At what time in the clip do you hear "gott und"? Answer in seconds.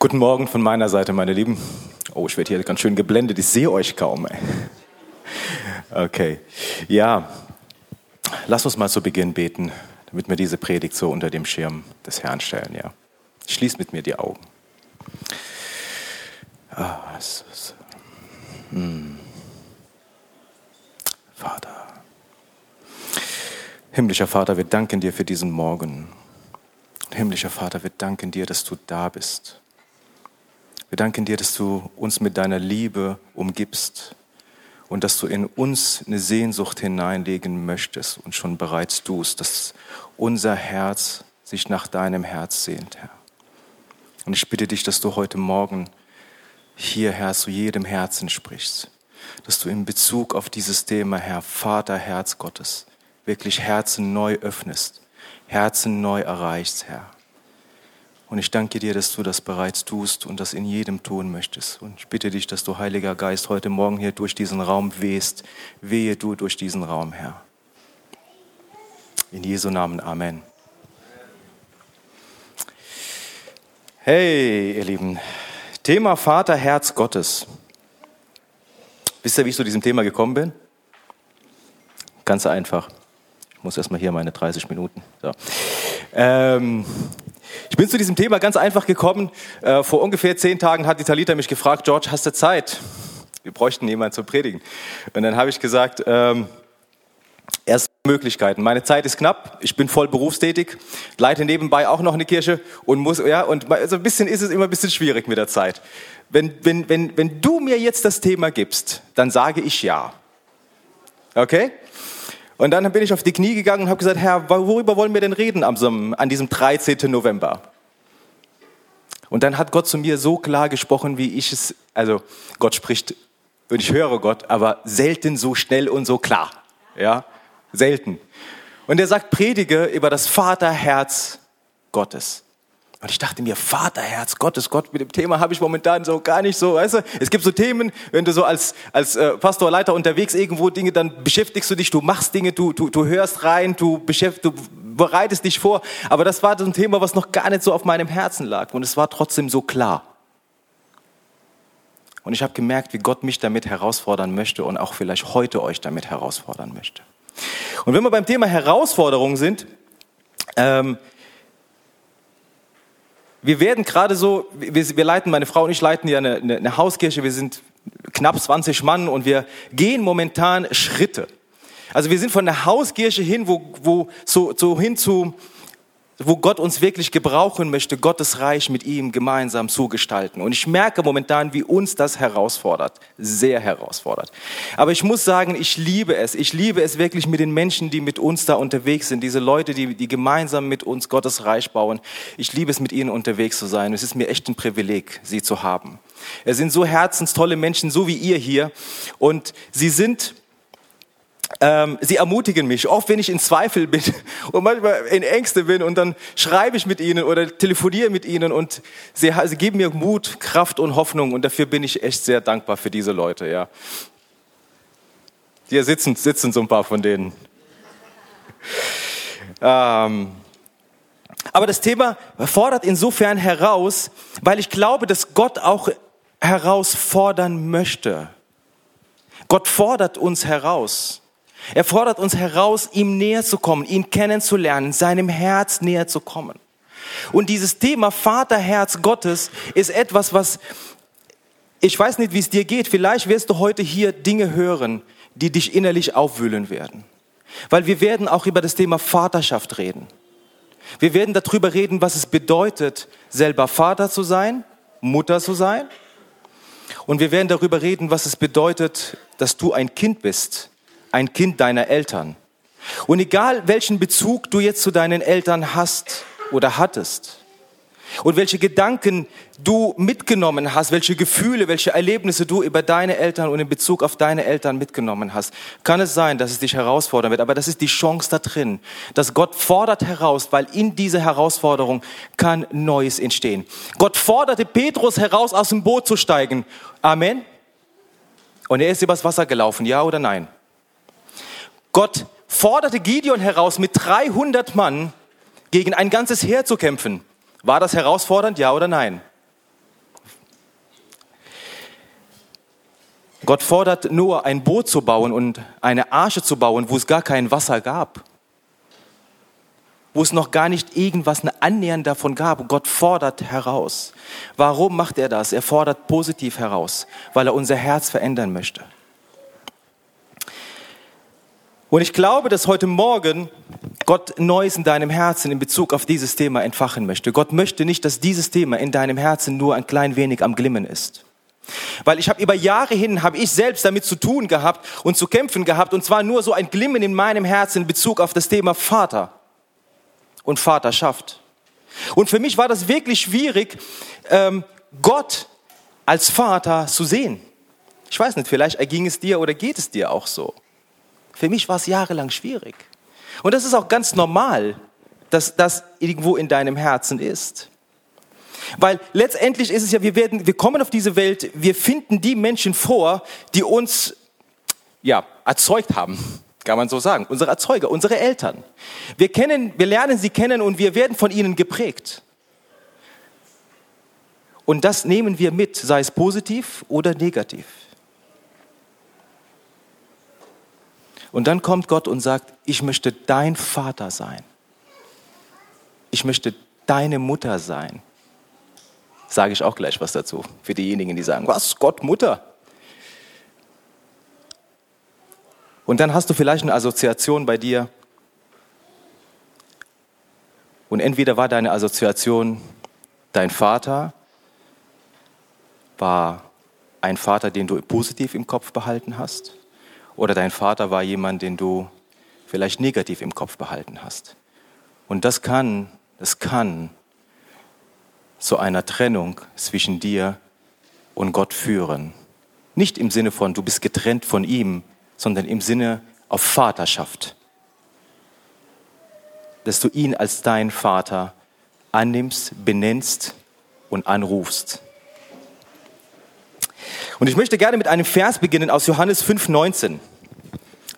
381.88-382.20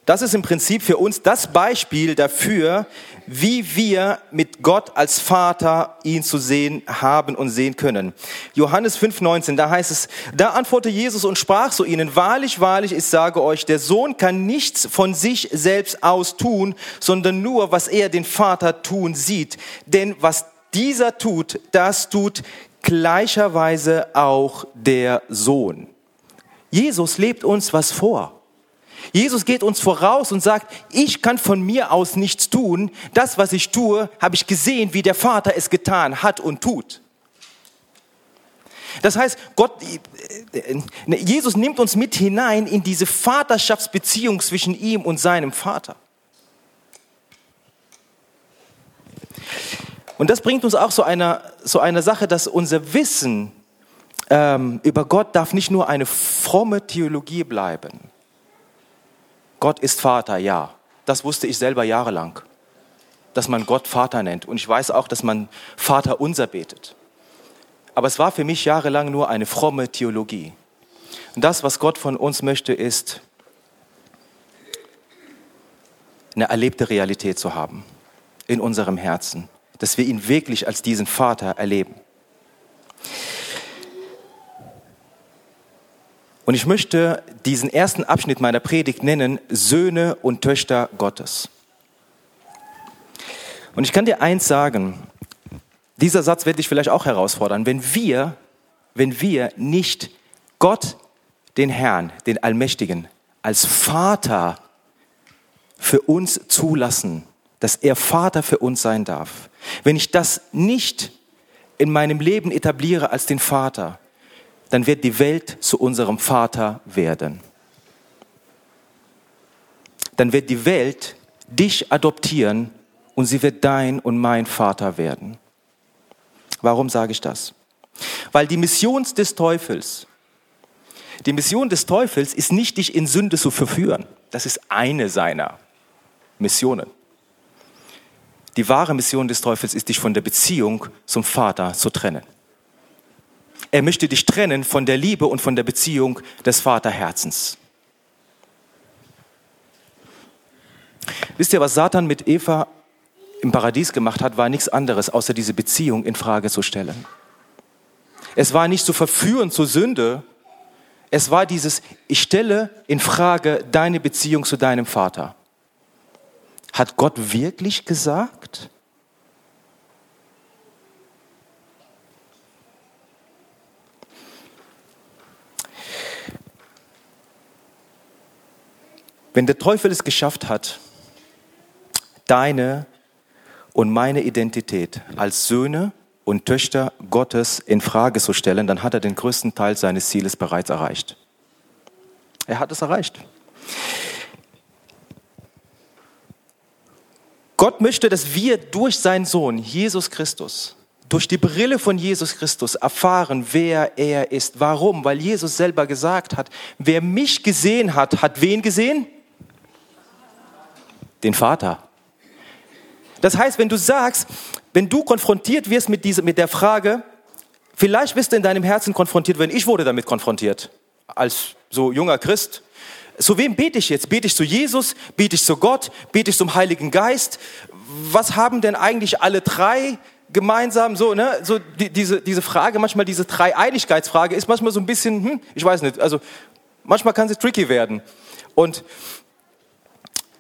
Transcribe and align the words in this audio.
Das 0.06 0.22
ist 0.22 0.34
im 0.34 0.42
Prinzip 0.42 0.82
für 0.82 0.96
uns 0.96 1.22
das 1.22 1.52
Beispiel 1.52 2.16
dafür, 2.16 2.86
wie 3.26 3.76
wir 3.76 4.18
mit 4.32 4.60
Gott 4.60 4.96
als 4.96 5.20
Vater 5.20 5.98
ihn 6.02 6.24
zu 6.24 6.38
sehen 6.38 6.82
haben 6.88 7.36
und 7.36 7.50
sehen 7.50 7.76
können. 7.76 8.12
Johannes 8.54 8.98
5,19, 8.98 9.54
da 9.54 9.70
heißt 9.70 9.92
es, 9.92 10.08
da 10.34 10.48
antwortete 10.48 10.92
Jesus 10.92 11.24
und 11.24 11.38
sprach 11.38 11.70
zu 11.70 11.84
ihnen, 11.84 12.16
wahrlich, 12.16 12.58
wahrlich, 12.58 12.92
ich 12.92 13.04
sage 13.04 13.40
euch, 13.40 13.66
der 13.66 13.78
Sohn 13.78 14.16
kann 14.16 14.46
nichts 14.46 14.88
von 14.90 15.14
sich 15.14 15.48
selbst 15.52 16.02
aus 16.02 16.36
tun, 16.36 16.74
sondern 16.98 17.40
nur, 17.40 17.70
was 17.70 17.86
er 17.86 18.08
den 18.08 18.24
Vater 18.24 18.82
tun 18.82 19.14
sieht. 19.14 19.58
Denn 19.86 20.16
was 20.18 20.46
dieser 20.74 21.18
tut, 21.18 21.60
das 21.70 22.08
tut 22.10 22.42
gleicherweise 22.82 24.14
auch 24.14 24.66
der 24.74 25.22
Sohn. 25.28 25.88
Jesus 26.70 27.18
lebt 27.18 27.44
uns 27.44 27.72
was 27.72 27.92
vor. 27.92 28.40
Jesus 29.12 29.44
geht 29.44 29.62
uns 29.62 29.80
voraus 29.80 30.30
und 30.30 30.42
sagt, 30.42 30.72
ich 30.92 31.22
kann 31.22 31.38
von 31.38 31.60
mir 31.60 31.90
aus 31.90 32.16
nichts 32.16 32.50
tun. 32.50 32.90
Das, 33.14 33.38
was 33.38 33.52
ich 33.52 33.70
tue, 33.70 34.08
habe 34.20 34.34
ich 34.34 34.46
gesehen, 34.46 34.94
wie 34.94 35.02
der 35.02 35.14
Vater 35.14 35.54
es 35.56 35.70
getan 35.70 36.22
hat 36.22 36.38
und 36.38 36.60
tut. 36.60 37.00
Das 39.02 39.16
heißt, 39.16 39.38
Gott, 39.56 39.72
Jesus 41.06 41.56
nimmt 41.56 41.78
uns 41.78 41.96
mit 41.96 42.14
hinein 42.14 42.66
in 42.66 42.82
diese 42.82 43.06
Vaterschaftsbeziehung 43.06 44.40
zwischen 44.40 44.78
ihm 44.78 45.02
und 45.02 45.18
seinem 45.18 45.52
Vater. 45.52 45.96
Und 50.20 50.28
das 50.28 50.42
bringt 50.42 50.64
uns 50.64 50.74
auch 50.74 50.90
so 50.90 51.02
einer, 51.02 51.40
so 51.64 51.80
einer 51.80 52.02
Sache, 52.02 52.28
dass 52.28 52.46
unser 52.46 52.92
Wissen 52.92 53.52
ähm, 54.28 54.78
über 54.82 55.06
Gott 55.06 55.34
darf 55.34 55.54
nicht 55.54 55.70
nur 55.70 55.88
eine 55.88 56.04
fromme 56.04 56.86
Theologie 56.86 57.42
bleiben. 57.42 58.10
Gott 59.60 59.78
ist 59.78 59.98
Vater, 59.98 60.36
ja. 60.36 60.74
Das 61.06 61.24
wusste 61.24 61.46
ich 61.46 61.56
selber 61.56 61.84
jahrelang, 61.84 62.38
dass 63.32 63.48
man 63.48 63.64
Gott 63.64 63.88
Vater 63.88 64.22
nennt. 64.22 64.44
Und 64.44 64.58
ich 64.58 64.68
weiß 64.68 64.90
auch, 64.90 65.08
dass 65.08 65.22
man 65.22 65.48
Vater 65.74 66.20
unser 66.20 66.46
betet. 66.46 66.94
Aber 67.94 68.06
es 68.06 68.18
war 68.18 68.30
für 68.30 68.44
mich 68.44 68.66
jahrelang 68.66 69.10
nur 69.10 69.30
eine 69.30 69.46
fromme 69.46 69.88
Theologie. 69.88 70.52
Und 71.34 71.42
das, 71.42 71.62
was 71.62 71.78
Gott 71.78 71.96
von 71.96 72.18
uns 72.18 72.42
möchte, 72.42 72.74
ist, 72.74 73.22
eine 76.34 76.50
erlebte 76.50 76.90
Realität 76.90 77.38
zu 77.38 77.54
haben 77.54 77.84
in 78.46 78.60
unserem 78.60 78.98
Herzen, 78.98 79.48
dass 79.80 79.98
wir 79.98 80.04
ihn 80.04 80.28
wirklich 80.28 80.68
als 80.68 80.82
diesen 80.82 81.06
Vater 81.06 81.56
erleben. 81.58 81.96
Und 86.44 86.54
ich 86.54 86.66
möchte 86.66 87.22
diesen 87.44 87.72
ersten 87.72 88.04
Abschnitt 88.04 88.40
meiner 88.40 88.60
Predigt 88.60 89.02
nennen, 89.02 89.40
Söhne 89.48 90.16
und 90.16 90.42
Töchter 90.42 90.88
Gottes. 90.98 91.48
Und 93.74 93.84
ich 93.84 93.92
kann 93.92 94.04
dir 94.04 94.20
eins 94.20 94.46
sagen, 94.46 94.98
dieser 95.96 96.22
Satz 96.22 96.46
wird 96.46 96.58
dich 96.58 96.68
vielleicht 96.68 96.88
auch 96.88 97.06
herausfordern. 97.06 97.66
Wenn 97.66 97.94
wir, 97.94 98.36
wenn 98.94 99.20
wir 99.20 99.52
nicht 99.56 100.10
Gott, 100.58 100.96
den 101.56 101.70
Herrn, 101.70 102.12
den 102.26 102.42
Allmächtigen, 102.42 103.08
als 103.42 103.64
Vater 103.64 104.58
für 105.78 106.00
uns 106.02 106.40
zulassen, 106.48 107.24
dass 107.60 107.76
er 107.76 107.94
Vater 107.94 108.42
für 108.42 108.58
uns 108.58 108.82
sein 108.82 109.04
darf, 109.04 109.50
wenn 109.84 109.96
ich 109.96 110.10
das 110.10 110.40
nicht 110.52 111.12
in 111.78 111.90
meinem 111.90 112.20
Leben 112.20 112.50
etabliere 112.50 113.10
als 113.10 113.26
den 113.26 113.38
Vater, 113.38 113.98
dann 114.70 114.86
wird 114.86 115.04
die 115.04 115.18
Welt 115.18 115.58
zu 115.60 115.78
unserem 115.78 116.18
Vater 116.18 116.80
werden. 116.84 117.40
Dann 120.16 120.32
wird 120.32 120.50
die 120.50 120.64
Welt 120.64 121.16
dich 121.46 121.92
adoptieren 121.92 122.70
und 123.14 123.26
sie 123.26 123.42
wird 123.42 123.64
dein 123.64 123.98
und 123.98 124.18
mein 124.18 124.46
Vater 124.46 124.96
werden. 124.98 125.38
Warum 126.62 126.88
sage 126.88 127.12
ich 127.12 127.20
das? 127.20 127.54
Weil 128.32 128.46
die 128.46 128.56
Mission 128.56 129.02
des 129.02 129.34
Teufels, 129.34 130.06
die 131.26 131.32
Mission 131.32 131.68
des 131.68 131.86
Teufels 131.86 132.32
ist 132.32 132.52
nicht, 132.52 132.76
dich 132.76 132.94
in 132.94 133.06
Sünde 133.06 133.36
zu 133.36 133.50
verführen. 133.50 134.06
Das 134.30 134.46
ist 134.46 134.60
eine 134.70 135.08
seiner 135.08 135.58
Missionen. 136.38 136.88
Die 138.56 138.68
wahre 138.68 138.94
Mission 138.94 139.28
des 139.28 139.40
Teufels 139.40 139.74
ist, 139.74 139.88
dich 139.88 139.98
von 139.98 140.14
der 140.14 140.20
Beziehung 140.20 140.86
zum 141.06 141.24
Vater 141.24 141.72
zu 141.72 141.90
trennen. 141.90 142.22
Er 143.70 143.82
möchte 143.82 144.08
dich 144.08 144.26
trennen 144.26 144.64
von 144.64 144.86
der 144.86 144.96
Liebe 144.96 145.26
und 145.26 145.40
von 145.40 145.54
der 145.54 145.62
Beziehung 145.62 146.20
des 146.44 146.60
Vaterherzens. 146.60 147.56
Wisst 151.36 151.52
ihr, 151.52 151.60
was 151.60 151.74
Satan 151.74 152.06
mit 152.06 152.26
Eva 152.26 152.66
im 153.42 153.52
Paradies 153.52 153.92
gemacht 153.92 154.20
hat, 154.20 154.36
war 154.36 154.48
nichts 154.48 154.68
anderes, 154.68 155.08
außer 155.08 155.32
diese 155.32 155.54
Beziehung 155.54 156.04
in 156.04 156.14
Frage 156.14 156.50
zu 156.50 156.62
stellen. 156.62 157.06
Es 158.34 158.52
war 158.52 158.68
nicht 158.68 158.84
zu 158.84 158.92
verführen 158.92 159.50
zur 159.50 159.66
Sünde, 159.66 160.22
Es 161.10 161.30
war 161.30 161.44
dieses, 161.44 161.82
ich 162.06 162.22
stelle 162.22 162.70
in 162.86 163.00
Frage 163.00 163.64
deine 163.70 163.98
Beziehung 163.98 164.44
zu 164.44 164.56
deinem 164.56 164.86
Vater. 164.86 165.34
Hat 166.72 166.96
Gott 166.96 167.32
wirklich 167.32 167.84
gesagt? 167.84 168.70
Wenn 179.32 179.46
der 179.46 179.58
Teufel 179.58 179.90
es 179.90 180.02
geschafft 180.02 180.48
hat, 180.48 180.80
deine 182.26 182.86
und 183.72 183.90
meine 183.90 184.22
Identität 184.22 185.00
als 185.16 185.46
Söhne 185.46 185.92
und 186.24 186.46
Töchter 186.46 186.92
Gottes 187.10 187.60
in 187.60 187.80
Frage 187.80 188.20
zu 188.20 188.32
stellen, 188.32 188.66
dann 188.66 188.82
hat 188.82 188.94
er 188.94 189.00
den 189.00 189.14
größten 189.14 189.54
Teil 189.54 189.76
seines 189.76 190.08
Zieles 190.08 190.36
bereits 190.36 190.70
erreicht. 190.70 191.16
Er 192.46 192.58
hat 192.58 192.72
es 192.72 192.82
erreicht. 192.82 193.20
Gott 197.60 197.82
möchte, 197.82 198.08
dass 198.08 198.34
wir 198.34 198.56
durch 198.56 198.98
seinen 198.98 199.26
Sohn, 199.26 199.58
Jesus 199.58 200.08
Christus, 200.08 200.76
durch 201.10 201.28
die 201.28 201.36
Brille 201.36 201.78
von 201.78 201.98
Jesus 201.98 202.36
Christus 202.36 202.74
erfahren, 202.74 203.46
wer 203.52 203.98
er 203.98 204.32
ist. 204.32 204.60
Warum? 204.60 205.04
Weil 205.04 205.20
Jesus 205.20 205.58
selber 205.58 205.86
gesagt 205.86 206.38
hat, 206.38 206.48
wer 206.78 207.02
mich 207.02 207.42
gesehen 207.42 207.94
hat, 207.94 208.22
hat 208.22 208.40
wen 208.40 208.62
gesehen? 208.62 209.04
Den 211.22 211.34
Vater. 211.34 211.86
Das 213.20 213.36
heißt, 213.36 213.58
wenn 213.58 213.68
du 213.68 213.76
sagst, 213.76 214.26
wenn 214.72 214.88
du 214.88 215.04
konfrontiert 215.04 215.68
wirst 215.68 215.90
mit, 215.90 216.02
dieser, 216.06 216.22
mit 216.22 216.38
der 216.38 216.48
Frage, 216.48 217.02
vielleicht 217.76 218.16
wirst 218.16 218.32
du 218.32 218.36
in 218.36 218.42
deinem 218.42 218.62
Herzen 218.62 218.94
konfrontiert, 218.94 219.38
wenn 219.38 219.50
ich 219.50 219.66
wurde 219.66 219.84
damit 219.84 220.06
konfrontiert, 220.06 220.70
als 221.08 221.56
so 221.70 221.92
junger 221.92 222.18
Christ. 222.18 222.62
Zu 223.18 223.38
wem 223.38 223.54
bete 223.54 223.78
ich 223.78 223.88
jetzt? 223.90 224.08
Bete 224.08 224.26
ich 224.26 224.34
zu 224.34 224.42
Jesus? 224.42 224.96
Bete 225.16 225.36
ich 225.36 225.44
zu 225.44 225.56
Gott? 225.56 225.92
Bete 226.10 226.30
ich 226.30 226.36
zum 226.36 226.54
Heiligen 226.54 226.90
Geist? 226.90 227.38
Was 228.10 228.34
haben 228.34 228.60
denn 228.60 228.74
eigentlich 228.74 229.22
alle 229.22 229.40
drei 229.40 229.98
gemeinsam? 230.32 230.96
So, 230.96 231.14
ne? 231.14 231.38
so 231.44 231.58
die, 231.58 231.90
diese, 231.90 232.20
diese 232.20 232.42
Frage, 232.42 232.80
manchmal 232.80 233.04
diese 233.04 233.24
Dreieinigkeitsfrage 233.24 234.34
ist 234.34 234.48
manchmal 234.48 234.72
so 234.72 234.80
ein 234.80 234.86
bisschen, 234.86 235.22
hm, 235.22 235.40
ich 235.54 235.64
weiß 235.64 235.82
nicht, 235.82 236.00
also 236.00 236.20
manchmal 236.82 237.14
kann 237.14 237.28
sie 237.28 237.36
tricky 237.36 237.68
werden. 237.68 238.02
Und 238.56 238.82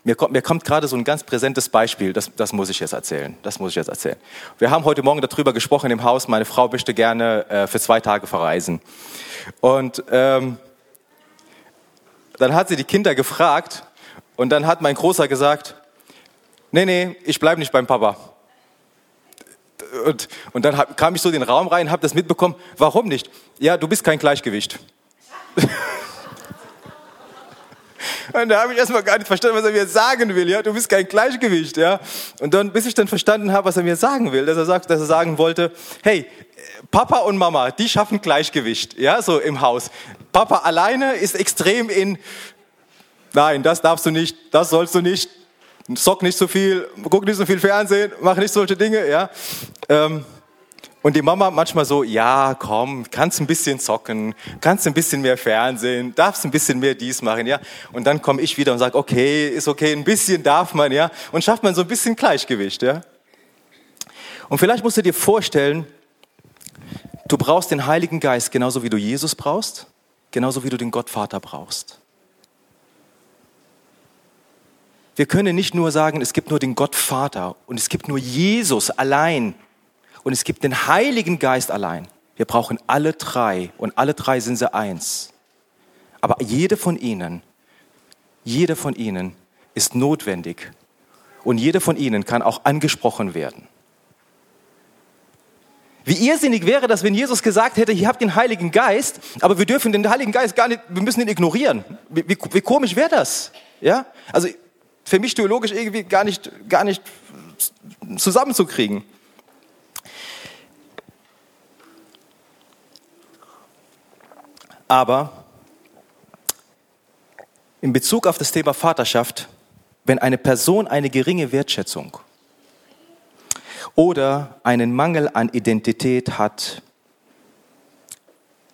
mir 0.02 0.16
kommt, 0.16 0.32
mir 0.32 0.42
kommt 0.42 0.64
gerade 0.64 0.88
so 0.88 0.96
ein 0.96 1.04
ganz 1.04 1.22
präsentes 1.22 1.68
Beispiel, 1.68 2.12
das, 2.12 2.30
das 2.34 2.52
muss 2.52 2.70
ich 2.70 2.80
jetzt 2.80 2.92
erzählen. 2.92 3.36
Das 3.42 3.60
muss 3.60 3.70
ich 3.70 3.76
jetzt 3.76 3.88
erzählen. 3.88 4.16
Wir 4.58 4.70
haben 4.70 4.84
heute 4.84 5.04
Morgen 5.04 5.20
darüber 5.20 5.52
gesprochen 5.52 5.92
im 5.92 6.02
Haus, 6.02 6.26
meine 6.26 6.46
Frau 6.46 6.68
möchte 6.68 6.92
gerne 6.92 7.48
äh, 7.48 7.66
für 7.68 7.78
zwei 7.78 8.00
Tage 8.00 8.26
verreisen. 8.26 8.80
Und 9.60 10.02
ähm, 10.10 10.56
dann 12.40 12.54
hat 12.54 12.68
sie 12.68 12.76
die 12.76 12.84
Kinder 12.84 13.14
gefragt 13.14 13.84
und 14.36 14.48
dann 14.48 14.66
hat 14.66 14.80
mein 14.80 14.94
Großer 14.94 15.28
gesagt, 15.28 15.74
nee, 16.72 16.86
nee, 16.86 17.16
ich 17.24 17.38
bleibe 17.38 17.60
nicht 17.60 17.70
beim 17.70 17.86
Papa. 17.86 18.16
Und, 20.06 20.28
und 20.52 20.64
dann 20.64 20.74
kam 20.96 21.14
ich 21.14 21.20
so 21.20 21.28
in 21.28 21.34
den 21.34 21.42
Raum 21.42 21.68
rein, 21.68 21.90
habe 21.90 22.00
das 22.00 22.14
mitbekommen, 22.14 22.54
warum 22.78 23.08
nicht? 23.08 23.30
Ja, 23.58 23.76
du 23.76 23.88
bist 23.88 24.04
kein 24.04 24.18
Gleichgewicht. 24.18 24.78
Und 28.32 28.48
da 28.48 28.62
habe 28.62 28.72
ich 28.72 28.78
erstmal 28.78 29.02
gar 29.02 29.18
nicht 29.18 29.26
verstanden, 29.26 29.56
was 29.56 29.64
er 29.64 29.72
mir 29.72 29.86
sagen 29.86 30.34
will. 30.36 30.48
Ja, 30.48 30.62
du 30.62 30.72
bist 30.72 30.88
kein 30.88 31.06
Gleichgewicht. 31.06 31.76
Ja, 31.76 31.98
und 32.40 32.54
dann, 32.54 32.70
bis 32.72 32.86
ich 32.86 32.94
dann 32.94 33.08
verstanden 33.08 33.52
habe, 33.52 33.66
was 33.66 33.76
er 33.76 33.82
mir 33.82 33.96
sagen 33.96 34.30
will, 34.30 34.46
dass 34.46 34.56
er 34.56 34.66
sagt, 34.66 34.88
dass 34.88 35.00
er 35.00 35.06
sagen 35.06 35.36
wollte, 35.36 35.72
hey, 36.02 36.26
Papa 36.92 37.18
und 37.18 37.36
Mama, 37.36 37.72
die 37.72 37.88
schaffen 37.88 38.20
Gleichgewicht. 38.20 38.96
Ja, 38.98 39.20
so 39.20 39.40
im 39.40 39.60
Haus. 39.60 39.90
Papa 40.32 40.58
alleine 40.58 41.14
ist 41.14 41.34
extrem 41.34 41.90
in, 41.90 42.18
nein, 43.32 43.62
das 43.62 43.80
darfst 43.80 44.06
du 44.06 44.10
nicht, 44.10 44.36
das 44.52 44.70
sollst 44.70 44.94
du 44.94 45.00
nicht, 45.00 45.28
zock 45.94 46.22
nicht 46.22 46.38
so 46.38 46.46
viel, 46.46 46.88
guck 47.08 47.24
nicht 47.24 47.36
so 47.36 47.46
viel 47.46 47.58
Fernsehen, 47.58 48.12
mach 48.20 48.36
nicht 48.36 48.52
solche 48.52 48.76
Dinge. 48.76 49.08
Ja. 49.08 49.30
Ähm, 49.88 50.24
und 51.02 51.16
die 51.16 51.22
Mama 51.22 51.50
manchmal 51.50 51.86
so, 51.86 52.02
ja, 52.02 52.54
komm, 52.58 53.06
kannst 53.10 53.40
ein 53.40 53.46
bisschen 53.46 53.80
zocken, 53.80 54.34
kannst 54.60 54.86
ein 54.86 54.92
bisschen 54.92 55.22
mehr 55.22 55.38
Fernsehen, 55.38 56.14
darfst 56.14 56.44
ein 56.44 56.50
bisschen 56.50 56.78
mehr 56.78 56.94
dies 56.94 57.22
machen, 57.22 57.46
ja. 57.46 57.58
Und 57.92 58.04
dann 58.04 58.20
komme 58.20 58.42
ich 58.42 58.58
wieder 58.58 58.72
und 58.72 58.78
sage, 58.78 58.98
okay, 58.98 59.48
ist 59.48 59.66
okay, 59.66 59.92
ein 59.92 60.04
bisschen 60.04 60.42
darf 60.42 60.74
man, 60.74 60.92
ja. 60.92 61.10
Und 61.32 61.42
schafft 61.42 61.62
man 61.62 61.74
so 61.74 61.80
ein 61.80 61.88
bisschen 61.88 62.16
Gleichgewicht, 62.16 62.82
ja. 62.82 63.00
Und 64.50 64.58
vielleicht 64.58 64.84
musst 64.84 64.98
du 64.98 65.02
dir 65.02 65.14
vorstellen, 65.14 65.86
du 67.28 67.38
brauchst 67.38 67.70
den 67.70 67.86
Heiligen 67.86 68.20
Geist 68.20 68.52
genauso 68.52 68.82
wie 68.82 68.90
du 68.90 68.98
Jesus 68.98 69.34
brauchst, 69.34 69.86
genauso 70.30 70.64
wie 70.64 70.70
du 70.70 70.76
den 70.76 70.90
Gottvater 70.90 71.40
brauchst. 71.40 71.98
Wir 75.16 75.26
können 75.26 75.54
nicht 75.54 75.74
nur 75.74 75.90
sagen, 75.90 76.22
es 76.22 76.32
gibt 76.32 76.50
nur 76.50 76.58
den 76.58 76.74
Gottvater 76.74 77.56
und 77.66 77.78
es 77.78 77.88
gibt 77.88 78.08
nur 78.08 78.18
Jesus 78.18 78.90
allein 78.90 79.54
und 80.22 80.32
es 80.32 80.44
gibt 80.44 80.64
den 80.64 80.86
Heiligen 80.86 81.38
Geist 81.38 81.70
allein. 81.70 82.08
Wir 82.36 82.46
brauchen 82.46 82.78
alle 82.86 83.12
drei 83.12 83.70
und 83.76 83.98
alle 83.98 84.14
drei 84.14 84.40
sind 84.40 84.56
sie 84.56 84.72
eins. 84.72 85.32
Aber 86.22 86.42
jede 86.42 86.76
von 86.76 86.96
ihnen, 86.96 87.42
jede 88.44 88.76
von 88.76 88.94
ihnen 88.94 89.34
ist 89.74 89.94
notwendig 89.94 90.72
und 91.44 91.58
jede 91.58 91.80
von 91.80 91.96
ihnen 91.96 92.24
kann 92.24 92.40
auch 92.40 92.64
angesprochen 92.64 93.34
werden. 93.34 93.68
Wie 96.04 96.26
irrsinnig 96.26 96.64
wäre 96.66 96.88
das, 96.88 97.02
wenn 97.02 97.14
Jesus 97.14 97.42
gesagt 97.42 97.76
hätte, 97.76 97.92
ihr 97.92 98.08
habt 98.08 98.20
den 98.22 98.34
Heiligen 98.34 98.70
Geist, 98.70 99.20
aber 99.40 99.58
wir 99.58 99.66
dürfen 99.66 99.92
den 99.92 100.08
Heiligen 100.08 100.32
Geist 100.32 100.56
gar 100.56 100.68
nicht, 100.68 100.80
wir 100.88 101.02
müssen 101.02 101.20
ihn 101.20 101.28
ignorieren. 101.28 101.84
Wie, 102.08 102.26
wie, 102.26 102.38
wie 102.52 102.60
komisch 102.60 102.96
wäre 102.96 103.10
das? 103.10 103.52
Ja? 103.80 104.06
Also 104.32 104.48
für 105.04 105.18
mich 105.18 105.34
theologisch 105.34 105.72
irgendwie 105.72 106.04
gar 106.04 106.24
nicht, 106.24 106.50
gar 106.68 106.84
nicht 106.84 107.02
zusammenzukriegen. 108.16 109.04
Aber 114.88 115.44
in 117.80 117.92
Bezug 117.92 118.26
auf 118.26 118.38
das 118.38 118.52
Thema 118.52 118.74
Vaterschaft, 118.74 119.48
wenn 120.04 120.18
eine 120.18 120.38
Person 120.38 120.88
eine 120.88 121.10
geringe 121.10 121.52
Wertschätzung 121.52 122.18
oder 124.00 124.58
einen 124.62 124.94
Mangel 124.94 125.28
an 125.34 125.50
Identität 125.50 126.38
hat, 126.38 126.80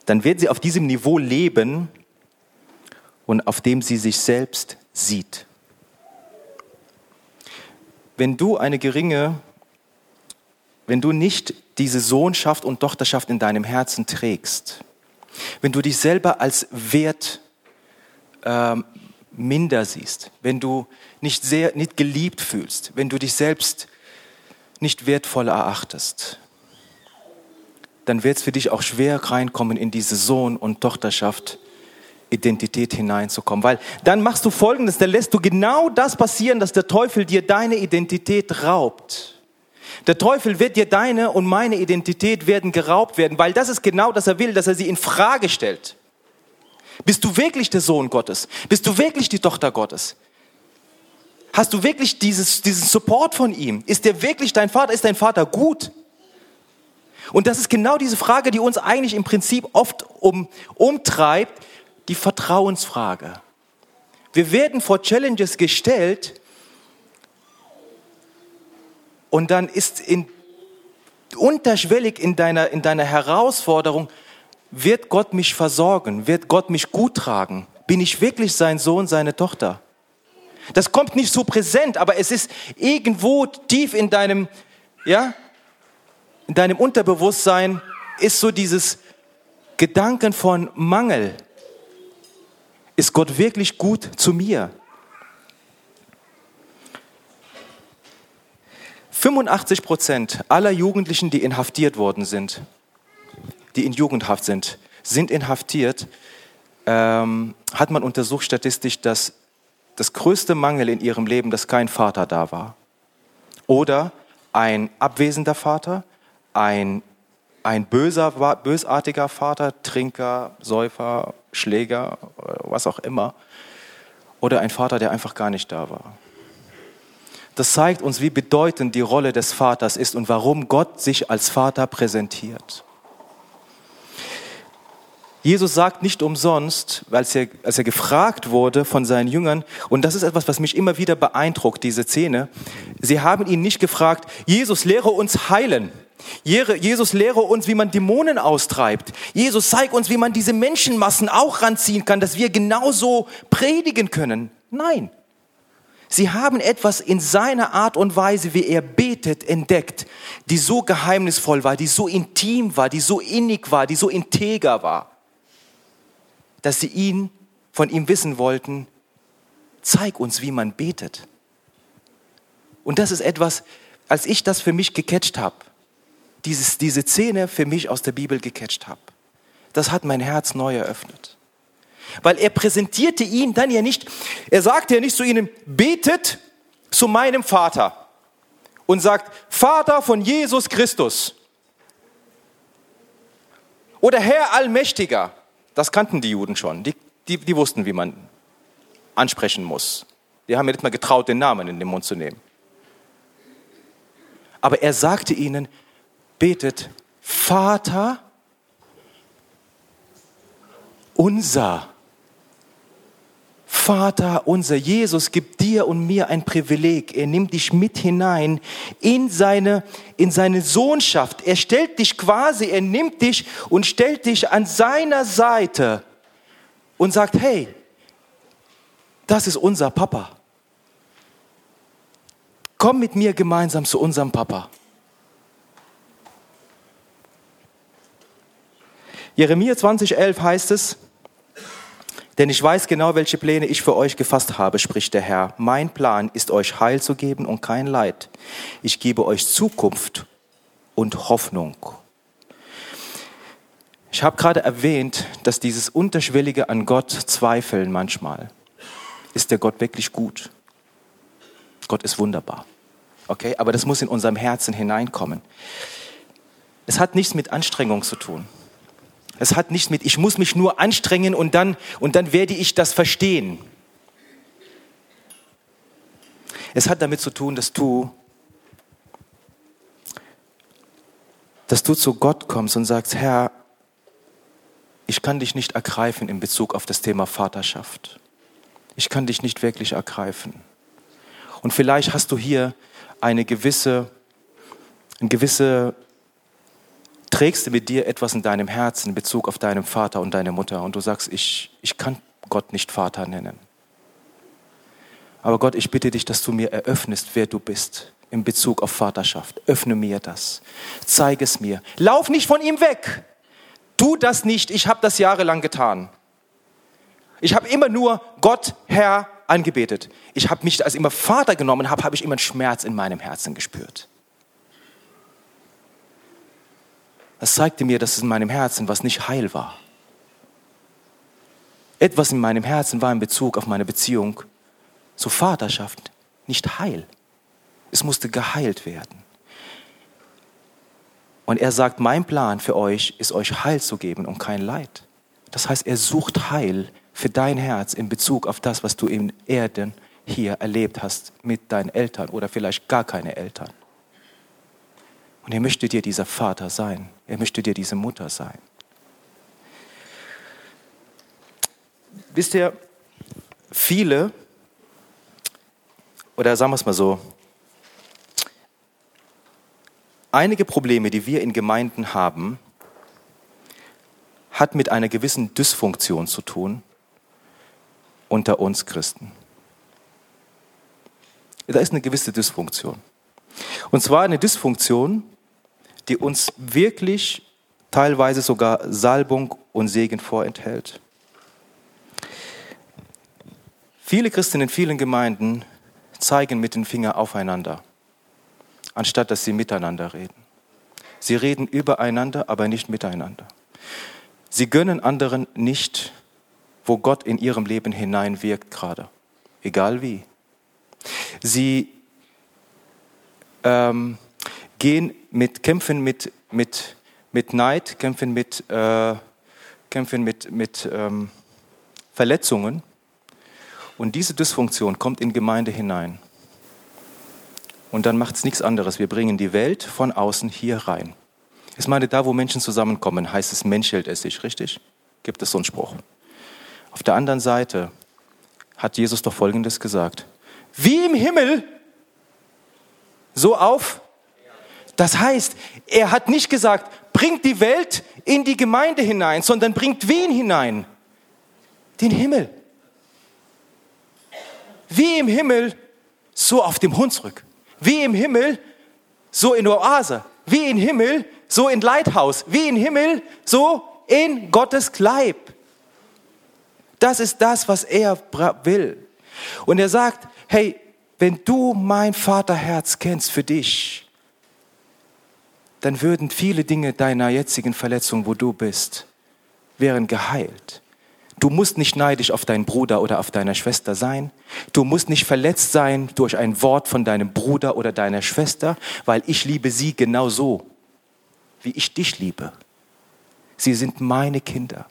dann 0.04 0.22
wird 0.22 0.38
sie 0.38 0.48
auf 0.48 0.60
diesem 0.60 0.86
Niveau 0.86 1.18
leben 1.18 1.88
und 3.26 3.44
auf 3.48 3.60
dem 3.60 3.82
sie 3.82 3.96
sich 3.96 4.18
selbst 4.18 4.76
sieht. 4.92 5.46
Wenn 8.16 8.36
du 8.36 8.56
eine 8.56 8.78
geringe, 8.78 9.40
wenn 10.86 11.00
du 11.00 11.10
nicht 11.10 11.54
diese 11.76 11.98
Sohnschaft 11.98 12.64
und 12.64 12.78
Tochterschaft 12.78 13.28
in 13.28 13.40
deinem 13.40 13.64
Herzen 13.64 14.06
trägst, 14.06 14.84
wenn 15.60 15.72
du 15.72 15.82
dich 15.82 15.96
selber 15.96 16.40
als 16.40 16.68
wert 16.70 17.40
ähm, 18.44 18.84
minder 19.32 19.84
siehst, 19.84 20.30
wenn 20.40 20.60
du 20.60 20.86
nicht 21.20 21.42
sehr 21.42 21.74
nicht 21.74 21.96
geliebt 21.96 22.40
fühlst, 22.40 22.92
wenn 22.94 23.08
du 23.08 23.18
dich 23.18 23.32
selbst 23.32 23.88
nicht 24.80 25.06
wertvoll 25.06 25.48
erachtest, 25.48 26.38
dann 28.04 28.22
wird 28.24 28.38
es 28.38 28.42
für 28.42 28.52
dich 28.52 28.70
auch 28.70 28.82
schwer 28.82 29.16
reinkommen 29.16 29.76
in 29.76 29.90
diese 29.90 30.16
Sohn- 30.16 30.56
und 30.56 30.80
Tochterschaft, 30.80 31.58
Identität 32.30 32.94
hineinzukommen. 32.94 33.62
Weil 33.62 33.78
dann 34.04 34.22
machst 34.22 34.44
du 34.44 34.50
Folgendes, 34.50 34.98
dann 34.98 35.10
lässt 35.10 35.34
du 35.34 35.40
genau 35.40 35.88
das 35.88 36.16
passieren, 36.16 36.60
dass 36.60 36.72
der 36.72 36.86
Teufel 36.86 37.24
dir 37.24 37.42
deine 37.42 37.76
Identität 37.76 38.62
raubt. 38.62 39.34
Der 40.06 40.18
Teufel 40.18 40.58
wird 40.58 40.76
dir 40.76 40.86
deine 40.86 41.30
und 41.30 41.46
meine 41.46 41.76
Identität 41.76 42.46
werden 42.46 42.72
geraubt 42.72 43.18
werden, 43.18 43.38
weil 43.38 43.52
das 43.52 43.68
ist 43.68 43.82
genau 43.82 44.12
das 44.12 44.26
er 44.26 44.38
will, 44.38 44.52
dass 44.52 44.66
er 44.66 44.74
sie 44.74 44.88
in 44.88 44.96
Frage 44.96 45.48
stellt. 45.48 45.96
Bist 47.04 47.24
du 47.24 47.36
wirklich 47.36 47.70
der 47.70 47.80
Sohn 47.80 48.08
Gottes? 48.08 48.48
Bist 48.68 48.86
du 48.86 48.96
wirklich 48.98 49.28
die 49.28 49.38
Tochter 49.38 49.70
Gottes? 49.70 50.16
Hast 51.56 51.72
du 51.72 51.82
wirklich 51.82 52.18
dieses, 52.18 52.60
diesen 52.60 52.86
Support 52.86 53.34
von 53.34 53.54
ihm? 53.54 53.82
Ist 53.86 54.04
der 54.04 54.20
wirklich 54.20 54.52
dein 54.52 54.68
Vater? 54.68 54.92
Ist 54.92 55.06
dein 55.06 55.14
Vater 55.14 55.46
gut? 55.46 55.90
Und 57.32 57.46
das 57.46 57.58
ist 57.58 57.70
genau 57.70 57.96
diese 57.96 58.18
Frage, 58.18 58.50
die 58.50 58.60
uns 58.60 58.76
eigentlich 58.76 59.14
im 59.14 59.24
Prinzip 59.24 59.66
oft 59.72 60.04
um, 60.20 60.48
umtreibt, 60.74 61.64
die 62.08 62.14
Vertrauensfrage. 62.14 63.40
Wir 64.34 64.52
werden 64.52 64.82
vor 64.82 65.00
Challenges 65.00 65.56
gestellt, 65.56 66.38
und 69.30 69.50
dann 69.50 69.70
ist 69.70 70.00
in, 70.00 70.28
unterschwellig 71.38 72.18
in 72.18 72.36
deiner, 72.36 72.68
in 72.68 72.82
deiner 72.82 73.04
Herausforderung, 73.04 74.10
wird 74.70 75.08
Gott 75.08 75.32
mich 75.32 75.54
versorgen? 75.54 76.26
Wird 76.26 76.48
Gott 76.48 76.68
mich 76.68 76.92
gut 76.92 77.14
tragen? 77.14 77.66
Bin 77.86 78.00
ich 78.02 78.20
wirklich 78.20 78.54
sein 78.54 78.78
Sohn, 78.78 79.06
seine 79.06 79.34
Tochter? 79.34 79.80
Das 80.74 80.92
kommt 80.92 81.16
nicht 81.16 81.32
so 81.32 81.44
präsent, 81.44 81.96
aber 81.96 82.16
es 82.16 82.30
ist 82.30 82.50
irgendwo 82.76 83.46
tief 83.46 83.94
in 83.94 84.10
deinem, 84.10 84.48
ja, 85.04 85.34
in 86.46 86.54
deinem 86.54 86.76
Unterbewusstsein 86.76 87.80
ist 88.18 88.40
so 88.40 88.50
dieses 88.50 88.98
Gedanken 89.76 90.32
von 90.32 90.70
Mangel. 90.74 91.34
Ist 92.96 93.12
Gott 93.12 93.36
wirklich 93.38 93.76
gut 93.78 94.08
zu 94.16 94.32
mir? 94.32 94.70
85 99.10 99.82
Prozent 99.82 100.44
aller 100.48 100.70
Jugendlichen, 100.70 101.30
die 101.30 101.42
inhaftiert 101.42 101.96
worden 101.96 102.24
sind, 102.24 102.60
die 103.74 103.84
in 103.84 103.92
Jugendhaft 103.92 104.44
sind, 104.44 104.78
sind 105.02 105.30
inhaftiert, 105.30 106.06
ähm, 106.86 107.54
hat 107.72 107.90
man 107.90 108.02
untersucht 108.02 108.44
statistisch, 108.44 109.00
dass 109.00 109.32
das 109.96 110.12
größte 110.12 110.54
Mangel 110.54 110.88
in 110.88 111.00
ihrem 111.00 111.26
Leben, 111.26 111.50
dass 111.50 111.66
kein 111.66 111.88
Vater 111.88 112.26
da 112.26 112.52
war. 112.52 112.76
Oder 113.66 114.12
ein 114.52 114.90
abwesender 114.98 115.54
Vater, 115.54 116.04
ein, 116.52 117.02
ein 117.62 117.84
böser, 117.86 118.30
bösartiger 118.62 119.28
Vater, 119.28 119.74
Trinker, 119.82 120.52
Säufer, 120.60 121.34
Schläger, 121.52 122.18
was 122.36 122.86
auch 122.86 122.98
immer. 123.00 123.34
Oder 124.40 124.60
ein 124.60 124.70
Vater, 124.70 124.98
der 124.98 125.10
einfach 125.10 125.34
gar 125.34 125.50
nicht 125.50 125.72
da 125.72 125.90
war. 125.90 126.14
Das 127.54 127.72
zeigt 127.72 128.02
uns, 128.02 128.20
wie 128.20 128.30
bedeutend 128.30 128.94
die 128.94 129.00
Rolle 129.00 129.32
des 129.32 129.52
Vaters 129.52 129.96
ist 129.96 130.14
und 130.14 130.28
warum 130.28 130.68
Gott 130.68 131.00
sich 131.00 131.30
als 131.30 131.48
Vater 131.48 131.86
präsentiert. 131.86 132.84
Jesus 135.46 135.74
sagt 135.74 136.02
nicht 136.02 136.24
umsonst, 136.24 137.04
als 137.12 137.32
er, 137.36 137.46
als 137.62 137.78
er 137.78 137.84
gefragt 137.84 138.50
wurde 138.50 138.84
von 138.84 139.04
seinen 139.04 139.28
Jüngern, 139.28 139.62
und 139.88 140.04
das 140.04 140.16
ist 140.16 140.24
etwas, 140.24 140.48
was 140.48 140.58
mich 140.58 140.76
immer 140.76 140.98
wieder 140.98 141.14
beeindruckt, 141.14 141.84
diese 141.84 142.02
Szene, 142.02 142.48
sie 143.00 143.20
haben 143.20 143.46
ihn 143.46 143.62
nicht 143.62 143.78
gefragt, 143.78 144.28
Jesus, 144.46 144.84
lehre 144.84 145.10
uns 145.10 145.48
heilen. 145.48 145.92
Jesus, 146.42 147.12
lehre 147.12 147.42
uns, 147.42 147.68
wie 147.68 147.76
man 147.76 147.92
Dämonen 147.92 148.38
austreibt. 148.38 149.12
Jesus, 149.34 149.70
zeig 149.70 149.92
uns, 149.92 150.10
wie 150.10 150.16
man 150.16 150.32
diese 150.32 150.52
Menschenmassen 150.52 151.28
auch 151.28 151.62
ranziehen 151.62 152.04
kann, 152.04 152.18
dass 152.18 152.36
wir 152.36 152.50
genauso 152.50 153.28
predigen 153.48 154.10
können. 154.10 154.50
Nein. 154.72 155.10
Sie 156.08 156.30
haben 156.30 156.58
etwas 156.58 156.98
in 156.98 157.20
seiner 157.20 157.72
Art 157.72 157.96
und 157.96 158.16
Weise, 158.16 158.52
wie 158.52 158.66
er 158.66 158.80
betet, 158.80 159.48
entdeckt, 159.48 160.06
die 160.46 160.58
so 160.58 160.82
geheimnisvoll 160.82 161.62
war, 161.62 161.76
die 161.76 161.86
so 161.86 162.08
intim 162.08 162.76
war, 162.76 162.88
die 162.88 162.98
so 162.98 163.20
innig 163.20 163.70
war, 163.70 163.86
die 163.86 163.94
so 163.94 164.08
integer 164.08 164.82
war 164.82 165.15
dass 166.62 166.80
sie 166.80 166.88
ihn 166.88 167.30
von 167.72 167.90
ihm 167.90 168.08
wissen 168.08 168.38
wollten, 168.38 168.86
zeig 169.82 170.18
uns, 170.18 170.40
wie 170.40 170.50
man 170.50 170.72
betet. 170.72 171.26
Und 172.84 172.98
das 172.98 173.10
ist 173.10 173.20
etwas, 173.20 173.62
als 174.08 174.26
ich 174.26 174.44
das 174.44 174.60
für 174.60 174.72
mich 174.72 174.94
gecatcht 174.94 175.38
habe, 175.38 175.56
diese 176.44 177.02
Szene 177.02 177.48
für 177.48 177.66
mich 177.66 177.88
aus 177.88 178.02
der 178.02 178.12
Bibel 178.12 178.40
gecatcht 178.40 178.86
habe, 178.86 179.00
das 179.72 179.90
hat 179.90 180.04
mein 180.04 180.20
Herz 180.20 180.54
neu 180.54 180.76
eröffnet. 180.76 181.36
Weil 182.22 182.38
er 182.38 182.50
präsentierte 182.50 183.24
ihn 183.24 183.52
dann 183.52 183.70
ja 183.70 183.82
nicht, 183.82 184.06
er 184.50 184.62
sagte 184.62 184.94
ja 184.94 185.00
nicht 185.00 185.16
zu 185.16 185.24
ihnen, 185.24 185.48
betet 185.66 186.38
zu 186.90 187.08
meinem 187.08 187.42
Vater 187.42 188.08
und 188.86 189.00
sagt, 189.00 189.32
Vater 189.48 190.00
von 190.00 190.22
Jesus 190.22 190.68
Christus 190.68 191.34
oder 194.00 194.20
Herr 194.20 194.52
Allmächtiger 194.54 195.34
das 195.76 195.92
kannten 195.92 196.20
die 196.22 196.30
Juden 196.30 196.56
schon. 196.56 196.82
Die, 196.82 196.96
die, 197.28 197.36
die 197.36 197.54
wussten, 197.54 197.84
wie 197.84 197.92
man 197.92 198.14
ansprechen 199.14 199.62
muss. 199.62 200.06
Die 200.48 200.56
haben 200.56 200.66
mir 200.66 200.72
nicht 200.72 200.82
mal 200.82 200.88
getraut, 200.88 201.28
den 201.28 201.38
Namen 201.38 201.68
in 201.68 201.78
den 201.78 201.86
Mund 201.86 202.02
zu 202.02 202.16
nehmen. 202.16 202.40
Aber 204.60 204.82
er 204.82 204.92
sagte 204.92 205.34
ihnen, 205.34 205.68
betet, 206.38 206.90
Vater 207.20 208.18
unser. 211.14 211.88
Vater 213.86 214.48
unser, 214.48 214.74
Jesus 214.74 215.30
gibt 215.30 215.60
dir 215.60 215.86
und 215.86 216.08
mir 216.08 216.28
ein 216.28 216.44
Privileg. 216.44 217.16
Er 217.16 217.28
nimmt 217.28 217.52
dich 217.52 217.72
mit 217.72 217.98
hinein 217.98 218.60
in 218.98 219.28
seine, 219.28 219.84
in 220.16 220.32
seine 220.32 220.60
Sohnschaft. 220.60 221.46
Er 221.46 221.54
stellt 221.54 221.96
dich 222.00 222.18
quasi, 222.18 222.66
er 222.66 222.80
nimmt 222.80 223.22
dich 223.22 223.46
und 223.68 223.86
stellt 223.86 224.26
dich 224.26 224.50
an 224.50 224.66
seiner 224.66 225.24
Seite 225.24 226.02
und 226.98 227.12
sagt, 227.12 227.38
hey, 227.38 227.68
das 229.28 229.46
ist 229.46 229.56
unser 229.56 229.92
Papa. 229.92 230.30
Komm 232.78 232.98
mit 232.98 233.14
mir 233.14 233.34
gemeinsam 233.34 233.84
zu 233.84 234.00
unserem 234.00 234.32
Papa. 234.32 234.68
Jeremia 239.36 239.74
20,11 239.74 240.40
heißt 240.40 240.72
es, 240.72 240.96
denn 242.38 242.50
ich 242.50 242.62
weiß 242.62 242.86
genau, 242.86 243.14
welche 243.14 243.38
Pläne 243.38 243.66
ich 243.66 243.82
für 243.82 243.96
euch 243.96 244.16
gefasst 244.16 244.58
habe, 244.58 244.78
spricht 244.78 245.14
der 245.14 245.22
Herr. 245.22 245.54
Mein 245.56 245.90
Plan 245.90 246.30
ist 246.34 246.50
euch 246.50 246.80
Heil 246.80 247.00
zu 247.00 247.14
geben 247.14 247.46
und 247.46 247.62
kein 247.62 247.86
Leid. 247.86 248.28
Ich 248.82 249.00
gebe 249.00 249.24
euch 249.24 249.46
Zukunft 249.46 250.26
und 250.94 251.28
Hoffnung. 251.28 251.76
Ich 254.12 254.22
habe 254.22 254.36
gerade 254.36 254.60
erwähnt, 254.60 255.26
dass 255.42 255.60
dieses 255.60 255.88
Unterschwellige 255.88 256.68
an 256.68 256.86
Gott 256.86 257.10
zweifeln 257.10 257.92
manchmal. 257.92 258.50
Ist 259.34 259.50
der 259.50 259.58
Gott 259.58 259.80
wirklich 259.80 260.12
gut? 260.12 260.50
Gott 261.88 262.02
ist 262.02 262.18
wunderbar. 262.18 262.64
Okay, 263.28 263.54
aber 263.58 263.72
das 263.72 263.86
muss 263.86 264.02
in 264.02 264.08
unserem 264.08 264.36
Herzen 264.36 264.72
hineinkommen. 264.72 265.42
Es 266.86 267.00
hat 267.00 267.14
nichts 267.14 267.34
mit 267.34 267.52
Anstrengung 267.52 268.02
zu 268.02 268.16
tun. 268.16 268.46
Es 269.38 269.54
hat 269.54 269.70
nichts 269.70 269.90
mit, 269.90 270.04
ich 270.04 270.18
muss 270.18 270.38
mich 270.38 270.56
nur 270.56 270.80
anstrengen 270.80 271.34
und 271.34 271.54
dann, 271.54 271.76
und 272.00 272.16
dann 272.16 272.32
werde 272.32 272.54
ich 272.54 272.74
das 272.74 272.92
verstehen. 272.92 273.58
Es 276.74 276.88
hat 276.88 277.02
damit 277.02 277.20
zu 277.20 277.30
tun, 277.30 277.54
dass 277.54 277.72
du, 277.72 278.10
dass 281.66 281.82
du 281.82 281.94
zu 281.94 282.14
Gott 282.14 282.48
kommst 282.48 282.76
und 282.76 282.84
sagst, 282.84 283.14
Herr, 283.14 283.50
ich 285.06 285.22
kann 285.22 285.38
dich 285.38 285.54
nicht 285.54 285.72
ergreifen 285.72 286.28
in 286.28 286.40
Bezug 286.40 286.74
auf 286.74 286.86
das 286.86 287.00
Thema 287.00 287.26
Vaterschaft. 287.26 288.18
Ich 288.96 289.08
kann 289.08 289.26
dich 289.26 289.42
nicht 289.42 289.62
wirklich 289.62 289.92
ergreifen. 289.92 290.54
Und 291.62 291.72
vielleicht 291.72 292.12
hast 292.12 292.32
du 292.32 292.38
hier 292.38 292.74
eine 293.20 293.44
gewisse, 293.44 294.10
eine 295.20 295.28
gewisse 295.28 295.94
trägst 297.30 297.66
du 297.66 297.70
mit 297.70 297.88
dir 297.88 298.06
etwas 298.06 298.34
in 298.34 298.42
deinem 298.42 298.68
Herzen 298.68 299.10
in 299.10 299.14
Bezug 299.14 299.48
auf 299.48 299.58
deinen 299.58 299.82
Vater 299.82 300.20
und 300.20 300.32
deine 300.32 300.52
Mutter 300.52 300.82
und 300.82 300.96
du 300.96 301.00
sagst, 301.00 301.32
ich, 301.32 301.76
ich 301.82 301.96
kann 301.96 302.16
Gott 302.48 302.72
nicht 302.72 302.92
Vater 302.92 303.26
nennen. 303.26 303.58
Aber 305.42 305.58
Gott, 305.58 305.74
ich 305.74 305.90
bitte 305.90 306.10
dich, 306.10 306.24
dass 306.24 306.42
du 306.42 306.52
mir 306.52 306.72
eröffnest, 306.72 307.28
wer 307.34 307.46
du 307.46 307.58
bist 307.58 308.12
in 308.30 308.42
Bezug 308.42 308.82
auf 308.82 308.90
Vaterschaft. 308.90 309.60
Öffne 309.66 309.94
mir 309.94 310.18
das. 310.18 310.60
Zeig 311.04 311.40
es 311.42 311.60
mir. 311.60 311.82
Lauf 311.96 312.28
nicht 312.28 312.46
von 312.46 312.60
ihm 312.60 312.80
weg. 312.80 313.24
Tu 313.96 314.16
das 314.16 314.44
nicht. 314.44 314.70
Ich 314.70 314.88
habe 314.88 314.98
das 315.02 315.18
jahrelang 315.18 315.60
getan. 315.60 316.08
Ich 317.40 317.54
habe 317.54 317.68
immer 317.68 317.88
nur 317.88 318.20
Gott, 318.40 318.74
Herr, 318.86 319.28
angebetet. 319.46 320.08
Ich 320.34 320.50
habe 320.50 320.64
mich 320.64 320.84
als 320.84 320.94
immer 320.94 321.10
Vater 321.10 321.54
genommen 321.54 321.90
habe, 321.90 322.02
habe 322.02 322.14
ich 322.16 322.24
immer 322.24 322.32
einen 322.32 322.40
Schmerz 322.40 322.84
in 322.84 322.94
meinem 322.94 323.20
Herzen 323.20 323.54
gespürt. 323.54 324.08
Das 327.38 327.54
zeigte 327.54 327.84
mir, 327.84 327.98
dass 327.98 328.16
es 328.16 328.22
in 328.22 328.28
meinem 328.28 328.48
Herzen 328.48 328.88
was 328.88 329.02
nicht 329.02 329.28
heil 329.28 329.52
war. 329.52 329.76
Etwas 331.98 332.32
in 332.32 332.38
meinem 332.38 332.64
Herzen 332.64 333.00
war 333.00 333.12
in 333.12 333.18
Bezug 333.18 333.56
auf 333.56 333.66
meine 333.66 333.84
Beziehung 333.84 334.42
zur 335.16 335.30
Vaterschaft 335.30 336.10
nicht 336.46 336.78
heil. 336.78 337.06
Es 337.90 338.04
musste 338.04 338.28
geheilt 338.28 338.84
werden. 338.86 339.22
Und 341.46 341.60
er 341.60 341.72
sagt, 341.72 342.00
mein 342.00 342.24
Plan 342.24 342.60
für 342.60 342.76
euch 342.76 343.14
ist 343.18 343.32
euch 343.32 343.64
Heil 343.64 343.80
zu 343.80 343.96
geben 343.96 344.26
und 344.26 344.38
kein 344.38 344.60
Leid. 344.60 345.04
Das 345.52 345.68
heißt, 345.68 345.86
er 345.86 345.96
sucht 345.96 346.50
Heil 346.50 346.90
für 347.12 347.30
dein 347.30 347.56
Herz 347.56 347.94
in 347.94 348.08
Bezug 348.08 348.46
auf 348.46 348.60
das, 348.60 348.82
was 348.82 348.96
du 348.96 349.06
in 349.06 349.32
Erden 349.46 349.94
hier 350.26 350.54
erlebt 350.54 351.02
hast 351.02 351.32
mit 351.42 351.70
deinen 351.70 351.88
Eltern 351.88 352.28
oder 352.30 352.48
vielleicht 352.48 352.88
gar 352.88 353.04
keine 353.04 353.36
Eltern. 353.36 353.70
Und 355.46 355.52
er 355.54 355.60
möchte 355.60 355.88
dir 355.88 356.02
dieser 356.02 356.26
Vater 356.26 356.70
sein. 356.70 357.08
Er 357.28 357.38
möchte 357.38 357.62
dir 357.62 357.72
diese 357.72 357.94
Mutter 357.94 358.28
sein. 358.28 358.58
Wisst 362.34 362.52
ihr, 362.54 362.76
viele, 363.70 364.32
oder 366.36 366.56
sagen 366.56 366.72
wir 366.72 366.74
es 366.74 366.84
mal 366.84 366.92
so, 366.92 367.20
einige 370.32 370.64
Probleme, 370.64 371.10
die 371.10 371.26
wir 371.26 371.40
in 371.40 371.52
Gemeinden 371.52 372.12
haben, 372.12 372.58
hat 374.50 374.74
mit 374.74 374.90
einer 374.90 375.08
gewissen 375.08 375.54
Dysfunktion 375.54 376.26
zu 376.26 376.42
tun 376.42 376.82
unter 378.28 378.58
uns 378.58 378.84
Christen. 378.84 379.30
Da 381.68 381.78
ist 381.78 381.92
eine 381.92 382.00
gewisse 382.00 382.32
Dysfunktion. 382.32 383.00
Und 383.92 384.02
zwar 384.02 384.24
eine 384.24 384.38
Dysfunktion, 384.40 385.22
die 386.08 386.16
uns 386.16 386.52
wirklich 386.56 387.42
teilweise 387.90 388.42
sogar 388.42 388.80
Salbung 388.92 389.56
und 389.72 389.88
Segen 389.88 390.20
vorenthält. 390.20 391.00
Viele 394.00 394.30
Christen 394.30 394.60
in 394.60 394.68
vielen 394.68 394.98
Gemeinden 394.98 395.64
zeigen 396.18 396.60
mit 396.60 396.74
dem 396.74 396.84
Finger 396.84 397.16
aufeinander, 397.16 397.82
anstatt 398.94 399.30
dass 399.30 399.44
sie 399.44 399.52
miteinander 399.52 400.14
reden. 400.14 400.34
Sie 401.18 401.34
reden 401.34 401.66
übereinander, 401.66 402.48
aber 402.48 402.68
nicht 402.68 402.88
miteinander. 402.88 403.48
Sie 404.48 404.70
gönnen 404.70 405.00
anderen 405.00 405.46
nicht, 405.54 406.12
wo 406.84 406.98
Gott 406.98 407.24
in 407.24 407.38
ihrem 407.38 407.66
Leben 407.66 407.92
hineinwirkt 407.92 408.70
gerade, 408.70 409.08
egal 409.62 410.02
wie. 410.02 410.22
Sie 411.42 411.92
ähm, 413.64 414.18
gehen 414.78 415.14
mit, 415.30 415.62
kämpfen 415.62 416.00
mit, 416.00 416.32
mit, 416.50 416.96
mit 417.32 417.52
Neid, 417.52 417.98
kämpfen 417.98 418.32
mit, 418.32 418.64
äh, 418.70 419.14
kämpfen 419.90 420.22
mit, 420.22 420.50
mit 420.50 420.88
ähm, 420.92 421.30
Verletzungen. 422.12 422.82
Und 423.98 424.14
diese 424.14 424.34
Dysfunktion 424.34 424.98
kommt 424.98 425.20
in 425.20 425.32
Gemeinde 425.32 425.70
hinein. 425.70 426.18
Und 427.92 428.04
dann 428.04 428.18
macht 428.18 428.36
es 428.36 428.44
nichts 428.44 428.60
anderes. 428.60 428.98
Wir 428.98 429.06
bringen 429.06 429.38
die 429.38 429.52
Welt 429.52 429.82
von 429.82 430.12
außen 430.12 430.48
hier 430.48 430.76
rein. 430.76 431.14
Ich 431.78 431.88
meine, 431.88 432.08
da 432.08 432.24
wo 432.24 432.32
Menschen 432.32 432.60
zusammenkommen, 432.60 433.32
heißt 433.32 433.52
es, 433.52 433.64
Mensch 433.64 433.92
hält 433.92 434.08
es 434.08 434.22
sich, 434.22 434.42
richtig? 434.42 434.80
Gibt 435.22 435.42
es 435.42 435.50
so 435.50 435.58
einen 435.58 435.64
Spruch. 435.64 435.94
Auf 436.90 437.02
der 437.02 437.14
anderen 437.14 437.40
Seite 437.40 437.90
hat 438.76 438.96
Jesus 438.96 439.22
doch 439.22 439.32
Folgendes 439.32 439.80
gesagt. 439.80 440.26
Wie 440.74 441.04
im 441.04 441.14
Himmel, 441.14 441.64
so 443.34 443.56
auf. 443.56 444.00
Das 444.96 445.18
heißt, 445.18 445.54
er 445.86 446.10
hat 446.10 446.28
nicht 446.28 446.48
gesagt, 446.48 446.90
bringt 447.12 447.44
die 447.44 447.60
Welt 447.60 448.02
in 448.24 448.44
die 448.44 448.56
Gemeinde 448.56 449.02
hinein, 449.02 449.42
sondern 449.42 449.72
bringt 449.72 450.08
wen 450.08 450.30
hinein? 450.30 450.86
Den 452.00 452.10
Himmel. 452.10 452.50
Wie 454.88 455.18
im 455.18 455.28
Himmel, 455.28 455.74
so 456.34 456.62
auf 456.62 456.78
dem 456.78 456.96
Hunsrück. 456.96 457.44
Wie 457.80 458.02
im 458.02 458.14
Himmel, 458.14 458.58
so 459.30 459.54
in 459.54 459.66
Oase. 459.66 460.24
Wie 460.46 460.70
im 460.70 460.78
Himmel, 460.78 461.24
so 461.48 461.68
in 461.68 461.80
Leithaus. 461.80 462.44
Wie 462.46 462.68
im 462.68 462.76
Himmel, 462.76 463.22
so 463.44 463.82
in 464.06 464.50
Gottes 464.50 464.92
Kleib. 464.92 465.52
Das 466.98 467.20
ist 467.20 467.38
das, 467.42 467.68
was 467.68 467.84
er 467.84 468.18
will. 468.64 469.06
Und 469.66 469.78
er 469.78 469.88
sagt, 469.88 470.28
hey, 470.48 470.80
wenn 471.18 471.40
du 471.44 471.74
mein 471.74 472.14
Vaterherz 472.14 472.98
kennst 472.98 473.30
für 473.30 473.44
dich, 473.44 474.05
dann 475.86 476.02
würden 476.02 476.30
viele 476.30 476.64
Dinge 476.64 476.94
deiner 476.94 477.28
jetzigen 477.28 477.72
Verletzung, 477.72 478.26
wo 478.26 478.34
du 478.34 478.52
bist, 478.52 479.06
wären 479.78 480.08
geheilt. 480.08 480.82
Du 481.38 481.48
musst 481.48 481.78
nicht 481.78 481.94
neidisch 481.94 482.32
auf 482.32 482.44
deinen 482.44 482.64
Bruder 482.64 483.00
oder 483.00 483.20
auf 483.20 483.30
deine 483.30 483.54
Schwester 483.54 483.94
sein. 483.94 484.32
Du 484.72 484.82
musst 484.82 485.08
nicht 485.08 485.26
verletzt 485.26 485.70
sein 485.70 486.08
durch 486.16 486.36
ein 486.36 486.60
Wort 486.60 486.88
von 486.88 487.04
deinem 487.04 487.32
Bruder 487.32 487.76
oder 487.76 487.92
deiner 487.92 488.20
Schwester, 488.20 488.76
weil 489.04 489.22
ich 489.26 489.44
liebe 489.44 489.70
sie 489.70 489.94
genauso, 489.94 490.66
wie 491.62 491.70
ich 491.70 491.94
dich 491.94 492.18
liebe. 492.18 492.52
Sie 493.56 493.74
sind 493.74 494.00
meine 494.00 494.40
Kinder. 494.40 494.86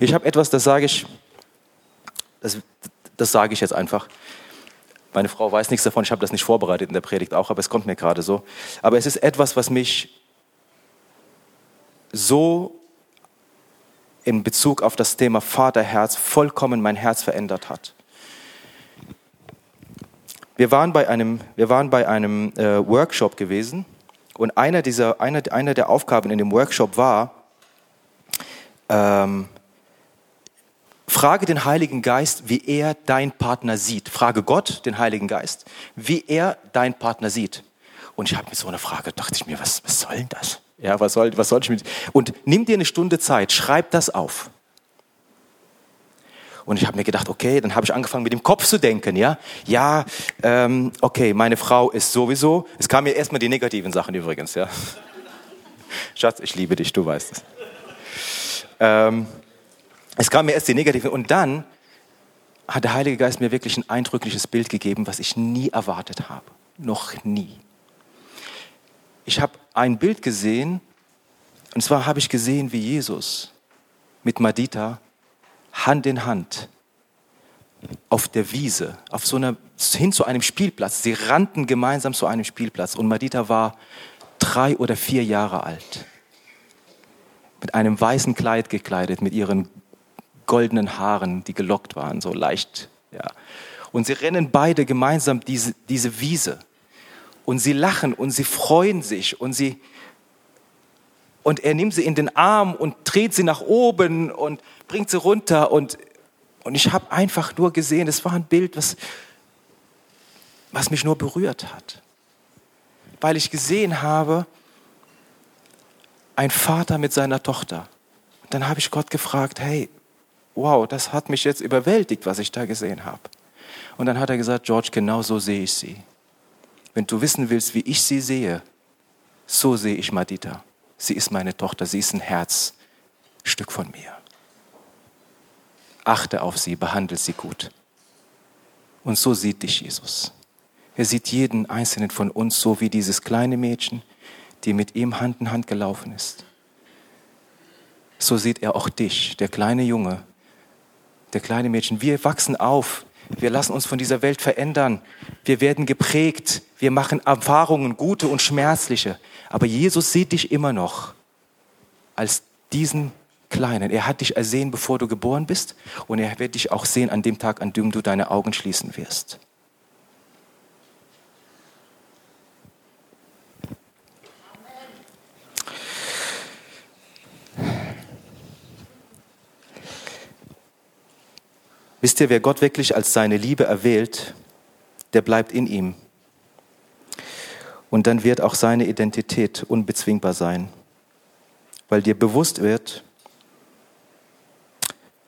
Ich 0.00 0.12
habe 0.12 0.24
etwas, 0.24 0.50
das 0.50 0.64
sage 0.64 0.86
ich, 0.86 1.06
das, 2.40 2.58
das 3.16 3.30
sage 3.30 3.54
ich 3.54 3.60
jetzt 3.60 3.72
einfach. 3.72 4.08
Meine 5.14 5.28
Frau 5.28 5.52
weiß 5.52 5.70
nichts 5.70 5.84
davon, 5.84 6.02
ich 6.02 6.10
habe 6.10 6.20
das 6.20 6.32
nicht 6.32 6.42
vorbereitet 6.42 6.88
in 6.88 6.94
der 6.94 7.00
Predigt 7.00 7.32
auch, 7.32 7.48
aber 7.50 7.60
es 7.60 7.70
kommt 7.70 7.86
mir 7.86 7.94
gerade 7.94 8.22
so. 8.22 8.42
Aber 8.82 8.98
es 8.98 9.06
ist 9.06 9.18
etwas, 9.18 9.54
was 9.54 9.70
mich 9.70 10.15
so 12.16 12.80
in 14.24 14.42
Bezug 14.42 14.82
auf 14.82 14.96
das 14.96 15.16
Thema 15.16 15.40
Vaterherz 15.40 16.16
vollkommen 16.16 16.80
mein 16.80 16.96
Herz 16.96 17.22
verändert 17.22 17.68
hat. 17.68 17.94
Wir 20.56 20.70
waren 20.70 20.92
bei 20.92 21.08
einem, 21.08 21.40
wir 21.54 21.68
waren 21.68 21.90
bei 21.90 22.08
einem 22.08 22.52
äh, 22.56 22.86
Workshop 22.86 23.36
gewesen 23.36 23.84
und 24.36 24.56
einer, 24.56 24.82
dieser, 24.82 25.20
einer, 25.20 25.42
einer 25.52 25.74
der 25.74 25.90
Aufgaben 25.90 26.30
in 26.30 26.38
dem 26.38 26.50
Workshop 26.50 26.96
war, 26.96 27.34
ähm, 28.88 29.48
Frage 31.06 31.46
den 31.46 31.64
Heiligen 31.64 32.02
Geist, 32.02 32.48
wie 32.48 32.64
er 32.66 32.94
dein 33.06 33.32
Partner 33.32 33.78
sieht. 33.78 34.08
Frage 34.08 34.42
Gott, 34.42 34.84
den 34.86 34.98
Heiligen 34.98 35.28
Geist, 35.28 35.64
wie 35.94 36.24
er 36.26 36.58
dein 36.72 36.94
Partner 36.94 37.30
sieht. 37.30 37.62
Und 38.16 38.30
ich 38.30 38.36
habe 38.36 38.48
mit 38.48 38.58
so 38.58 38.66
einer 38.66 38.78
Frage, 38.78 39.12
dachte 39.12 39.34
ich 39.34 39.46
mir, 39.46 39.60
was, 39.60 39.84
was 39.84 40.00
soll 40.00 40.16
denn 40.16 40.28
das? 40.30 40.60
Ja, 40.78 41.00
was 41.00 41.14
soll, 41.14 41.36
was 41.36 41.48
soll 41.48 41.60
ich 41.62 41.70
mit? 41.70 41.82
Und 42.12 42.34
nimm 42.44 42.66
dir 42.66 42.74
eine 42.74 42.84
Stunde 42.84 43.18
Zeit, 43.18 43.52
schreib 43.52 43.90
das 43.92 44.10
auf. 44.10 44.50
Und 46.66 46.78
ich 46.78 46.86
habe 46.86 46.96
mir 46.96 47.04
gedacht, 47.04 47.28
okay, 47.28 47.60
dann 47.60 47.74
habe 47.76 47.84
ich 47.84 47.94
angefangen 47.94 48.24
mit 48.24 48.32
dem 48.32 48.42
Kopf 48.42 48.66
zu 48.66 48.78
denken, 48.78 49.14
ja. 49.14 49.38
Ja, 49.66 50.04
ähm, 50.42 50.92
okay, 51.00 51.32
meine 51.32 51.56
Frau 51.56 51.90
ist 51.92 52.12
sowieso. 52.12 52.66
Es 52.78 52.88
kamen 52.88 53.04
mir 53.04 53.12
erstmal 53.12 53.38
die 53.38 53.48
negativen 53.48 53.92
Sachen 53.92 54.14
übrigens, 54.14 54.54
ja. 54.54 54.68
Schatz, 56.16 56.40
ich 56.40 56.56
liebe 56.56 56.74
dich, 56.74 56.92
du 56.92 57.06
weißt 57.06 57.32
es. 57.32 57.44
Ähm, 58.80 59.26
es 60.16 60.28
kam 60.28 60.46
mir 60.46 60.52
erst 60.52 60.66
die 60.66 60.74
negativen 60.74 61.10
und 61.10 61.30
dann 61.30 61.64
hat 62.66 62.82
der 62.82 62.94
Heilige 62.94 63.16
Geist 63.16 63.40
mir 63.40 63.52
wirklich 63.52 63.76
ein 63.76 63.88
eindrückliches 63.88 64.48
Bild 64.48 64.68
gegeben, 64.68 65.06
was 65.06 65.20
ich 65.20 65.36
nie 65.36 65.68
erwartet 65.70 66.28
habe. 66.28 66.44
Noch 66.78 67.24
nie. 67.24 67.60
Ich 69.26 69.40
habe 69.40 69.58
ein 69.74 69.98
Bild 69.98 70.22
gesehen, 70.22 70.80
und 71.74 71.82
zwar 71.82 72.06
habe 72.06 72.20
ich 72.20 72.28
gesehen, 72.28 72.72
wie 72.72 72.78
Jesus 72.78 73.52
mit 74.22 74.40
Madita 74.40 75.00
Hand 75.72 76.06
in 76.06 76.24
Hand 76.24 76.68
auf 78.08 78.28
der 78.28 78.50
Wiese, 78.52 78.96
auf 79.10 79.26
so 79.26 79.36
einer, 79.36 79.56
hin 79.92 80.12
zu 80.12 80.24
einem 80.24 80.42
Spielplatz. 80.42 81.02
Sie 81.02 81.12
rannten 81.12 81.66
gemeinsam 81.66 82.14
zu 82.14 82.26
einem 82.26 82.44
Spielplatz 82.44 82.94
und 82.94 83.08
Madita 83.08 83.48
war 83.48 83.76
drei 84.38 84.76
oder 84.76 84.96
vier 84.96 85.24
Jahre 85.24 85.64
alt. 85.64 86.06
Mit 87.60 87.74
einem 87.74 88.00
weißen 88.00 88.34
Kleid 88.34 88.70
gekleidet, 88.70 89.22
mit 89.22 89.34
ihren 89.34 89.68
goldenen 90.46 90.98
Haaren, 90.98 91.42
die 91.44 91.54
gelockt 91.54 91.96
waren, 91.96 92.20
so 92.20 92.32
leicht. 92.32 92.88
Ja. 93.10 93.26
Und 93.92 94.06
sie 94.06 94.12
rennen 94.12 94.50
beide 94.50 94.86
gemeinsam 94.86 95.40
diese, 95.40 95.74
diese 95.88 96.20
Wiese. 96.20 96.60
Und 97.46 97.60
sie 97.60 97.72
lachen 97.72 98.12
und 98.12 98.32
sie 98.32 98.44
freuen 98.44 99.00
sich 99.00 99.40
und 99.40 99.54
sie, 99.54 99.80
und 101.42 101.60
er 101.60 101.74
nimmt 101.74 101.94
sie 101.94 102.04
in 102.04 102.16
den 102.16 102.34
Arm 102.36 102.74
und 102.74 102.96
dreht 103.04 103.32
sie 103.32 103.44
nach 103.44 103.60
oben 103.60 104.32
und 104.32 104.60
bringt 104.88 105.08
sie 105.08 105.16
runter 105.16 105.70
und, 105.70 105.96
und 106.64 106.74
ich 106.74 106.92
habe 106.92 107.10
einfach 107.12 107.56
nur 107.56 107.72
gesehen, 107.72 108.08
es 108.08 108.24
war 108.24 108.32
ein 108.32 108.42
Bild, 108.42 108.76
was, 108.76 108.96
was 110.72 110.90
mich 110.90 111.04
nur 111.04 111.16
berührt 111.16 111.72
hat. 111.72 112.02
Weil 113.20 113.36
ich 113.36 113.48
gesehen 113.48 114.02
habe, 114.02 114.44
ein 116.34 116.50
Vater 116.50 116.98
mit 116.98 117.12
seiner 117.12 117.40
Tochter. 117.40 117.88
Und 118.42 118.52
dann 118.54 118.68
habe 118.68 118.80
ich 118.80 118.90
Gott 118.90 119.10
gefragt, 119.10 119.60
hey, 119.60 119.88
wow, 120.56 120.86
das 120.88 121.12
hat 121.12 121.28
mich 121.28 121.44
jetzt 121.44 121.60
überwältigt, 121.60 122.26
was 122.26 122.40
ich 122.40 122.50
da 122.50 122.66
gesehen 122.66 123.04
habe. 123.04 123.20
Und 123.96 124.06
dann 124.06 124.18
hat 124.18 124.30
er 124.30 124.36
gesagt, 124.36 124.66
George, 124.66 124.88
genau 124.90 125.22
so 125.22 125.38
sehe 125.38 125.62
ich 125.62 125.72
sie. 125.72 125.96
Wenn 126.96 127.06
du 127.06 127.20
wissen 127.20 127.50
willst, 127.50 127.74
wie 127.74 127.80
ich 127.80 128.00
sie 128.00 128.22
sehe, 128.22 128.62
so 129.46 129.76
sehe 129.76 129.96
ich 129.96 130.12
Madita. 130.12 130.64
Sie 130.96 131.12
ist 131.12 131.30
meine 131.30 131.54
Tochter, 131.54 131.84
sie 131.84 131.98
ist 131.98 132.14
ein 132.14 132.20
Herzstück 132.20 133.70
von 133.70 133.90
mir. 133.90 134.16
Achte 136.04 136.40
auf 136.40 136.56
sie, 136.56 136.74
behandle 136.74 137.18
sie 137.18 137.34
gut. 137.34 137.70
Und 139.04 139.18
so 139.18 139.34
sieht 139.34 139.62
dich 139.62 139.82
Jesus. 139.82 140.32
Er 140.96 141.04
sieht 141.04 141.28
jeden 141.28 141.68
einzelnen 141.68 142.08
von 142.08 142.30
uns 142.30 142.58
so 142.58 142.80
wie 142.80 142.88
dieses 142.88 143.20
kleine 143.20 143.58
Mädchen, 143.58 144.00
die 144.64 144.72
mit 144.72 144.96
ihm 144.96 145.20
Hand 145.20 145.38
in 145.42 145.52
Hand 145.52 145.66
gelaufen 145.66 146.12
ist. 146.12 146.46
So 148.18 148.38
sieht 148.38 148.62
er 148.62 148.74
auch 148.74 148.88
dich, 148.88 149.36
der 149.36 149.48
kleine 149.48 149.82
Junge, 149.82 150.22
der 151.34 151.42
kleine 151.42 151.68
Mädchen. 151.68 152.00
Wir 152.00 152.24
wachsen 152.24 152.56
auf. 152.56 153.04
Wir 153.28 153.50
lassen 153.50 153.72
uns 153.72 153.86
von 153.86 153.98
dieser 153.98 154.22
Welt 154.22 154.40
verändern. 154.40 155.00
Wir 155.44 155.60
werden 155.60 155.86
geprägt. 155.86 156.62
Wir 156.78 156.90
machen 156.90 157.24
Erfahrungen, 157.24 157.96
gute 157.96 158.28
und 158.28 158.42
schmerzliche. 158.42 159.18
Aber 159.48 159.66
Jesus 159.66 160.12
sieht 160.12 160.32
dich 160.32 160.52
immer 160.52 160.72
noch 160.72 161.14
als 162.14 162.42
diesen 162.72 163.12
Kleinen. 163.48 163.90
Er 163.90 164.06
hat 164.06 164.20
dich 164.20 164.36
ersehen, 164.36 164.70
bevor 164.70 164.98
du 164.98 165.06
geboren 165.06 165.46
bist. 165.46 165.76
Und 166.06 166.18
er 166.18 166.38
wird 166.38 166.54
dich 166.54 166.72
auch 166.72 166.84
sehen 166.84 167.10
an 167.10 167.22
dem 167.22 167.38
Tag, 167.38 167.62
an 167.62 167.72
dem 167.72 167.92
du 167.92 168.02
deine 168.02 168.30
Augen 168.30 168.52
schließen 168.52 168.96
wirst. 168.96 169.38
Wisst 182.06 182.20
ihr, 182.20 182.30
wer 182.30 182.38
Gott 182.38 182.60
wirklich 182.60 182.94
als 182.94 183.12
seine 183.12 183.36
Liebe 183.36 183.64
erwählt, 183.64 184.32
der 185.12 185.22
bleibt 185.22 185.50
in 185.50 185.66
ihm. 185.66 185.96
Und 187.90 188.06
dann 188.06 188.22
wird 188.22 188.40
auch 188.40 188.54
seine 188.54 188.86
Identität 188.86 189.64
unbezwingbar 189.64 190.32
sein, 190.32 190.68
weil 191.88 192.02
dir 192.02 192.16
bewusst 192.16 192.62
wird, 192.62 193.02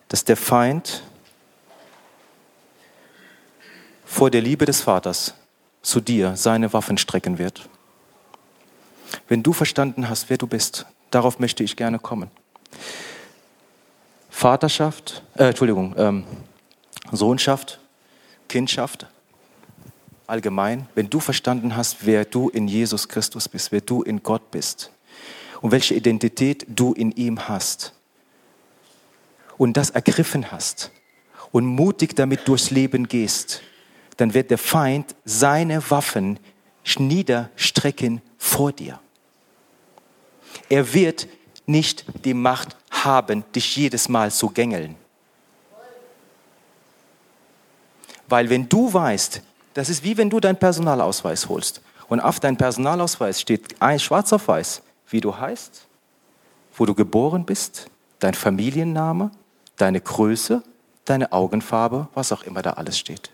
dass 0.07 0.23
der 0.23 0.37
Feind 0.37 1.03
vor 4.05 4.31
der 4.31 4.43
Liebe 4.43 4.65
des 4.65 4.81
Vaters 4.81 5.35
zu 5.83 6.01
dir 6.01 6.37
seine 6.37 6.73
Waffen 6.73 6.97
strecken 6.97 7.39
wird. 7.39 7.69
Wenn 9.27 9.43
du 9.43 9.53
verstanden 9.53 10.09
hast, 10.09 10.31
wer 10.31 10.39
du 10.39 10.47
bist, 10.47 10.87
darauf 11.11 11.41
möchte 11.41 11.65
ich 11.65 11.75
gerne 11.75 11.99
kommen. 11.99 12.31
Vaterschaft, 14.31 15.25
äh, 15.35 15.49
Entschuldigung, 15.49 15.97
ähm, 15.99 16.25
Sohnschaft, 17.13 17.81
Kindschaft, 18.49 19.07
allgemein, 20.27 20.89
wenn 20.95 21.11
du 21.11 21.21
verstanden 21.21 21.77
hast, 21.77 22.07
wer 22.07 22.25
du 22.25 22.49
in 22.49 22.69
Jesus 22.69 23.09
Christus 23.09 23.49
bist, 23.49 23.73
wer 23.73 23.81
du 23.81 24.03
in 24.03 24.23
Gott 24.23 24.51
bist 24.51 24.93
und 25.61 25.73
welche 25.73 25.95
Identität 25.95 26.67
du 26.69 26.93
in 26.93 27.13
ihm 27.13 27.49
hast 27.49 27.95
und 29.57 29.77
das 29.77 29.91
ergriffen 29.91 30.53
hast 30.53 30.91
und 31.51 31.67
mutig 31.67 32.15
damit 32.15 32.47
durchs 32.47 32.71
Leben 32.71 33.09
gehst, 33.09 33.63
dann 34.19 34.35
wird 34.35 34.51
der 34.51 34.59
Feind 34.59 35.15
seine 35.25 35.91
Waffen 35.91 36.39
niederstrecken 36.99 38.21
vor 38.37 38.73
dir. 38.73 39.01
Er 40.69 40.93
wird 40.95 41.29
nicht 41.67 42.05
die 42.25 42.35
Macht 42.35 42.77
haben, 42.91 43.45
dich 43.55 43.77
jedes 43.77 44.09
Mal 44.09 44.31
zu 44.31 44.49
gängeln. 44.49 44.97
Weil 48.29 48.51
wenn 48.51 48.69
du 48.69 48.93
weißt, 48.93 49.43
das 49.75 49.89
ist 49.89 50.05
wie 50.05 50.17
wenn 50.17 50.31
du 50.31 50.41
deinen 50.41 50.57
Personalausweis 50.57 51.49
holst 51.49 51.81
und 52.09 52.21
auf 52.21 52.41
deinem 52.41 52.57
Personalausweis 52.57 53.41
steht 53.41 53.81
ein 53.81 53.99
schwarz 53.99 54.33
auf 54.33 54.49
weiß, 54.49 54.83
wie 55.09 55.21
du 55.21 55.37
heißt, 55.37 55.87
wo 56.77 56.87
du 56.87 56.95
geboren 56.95 57.45
bist, 57.45 57.91
dein 58.19 58.35
Familienname, 58.35 59.31
deine 59.77 60.01
Größe, 60.01 60.63
deine 61.05 61.33
Augenfarbe, 61.33 62.09
was 62.15 62.33
auch 62.33 62.43
immer 62.43 62.63
da 62.63 62.73
alles 62.73 62.99
steht. 62.99 63.31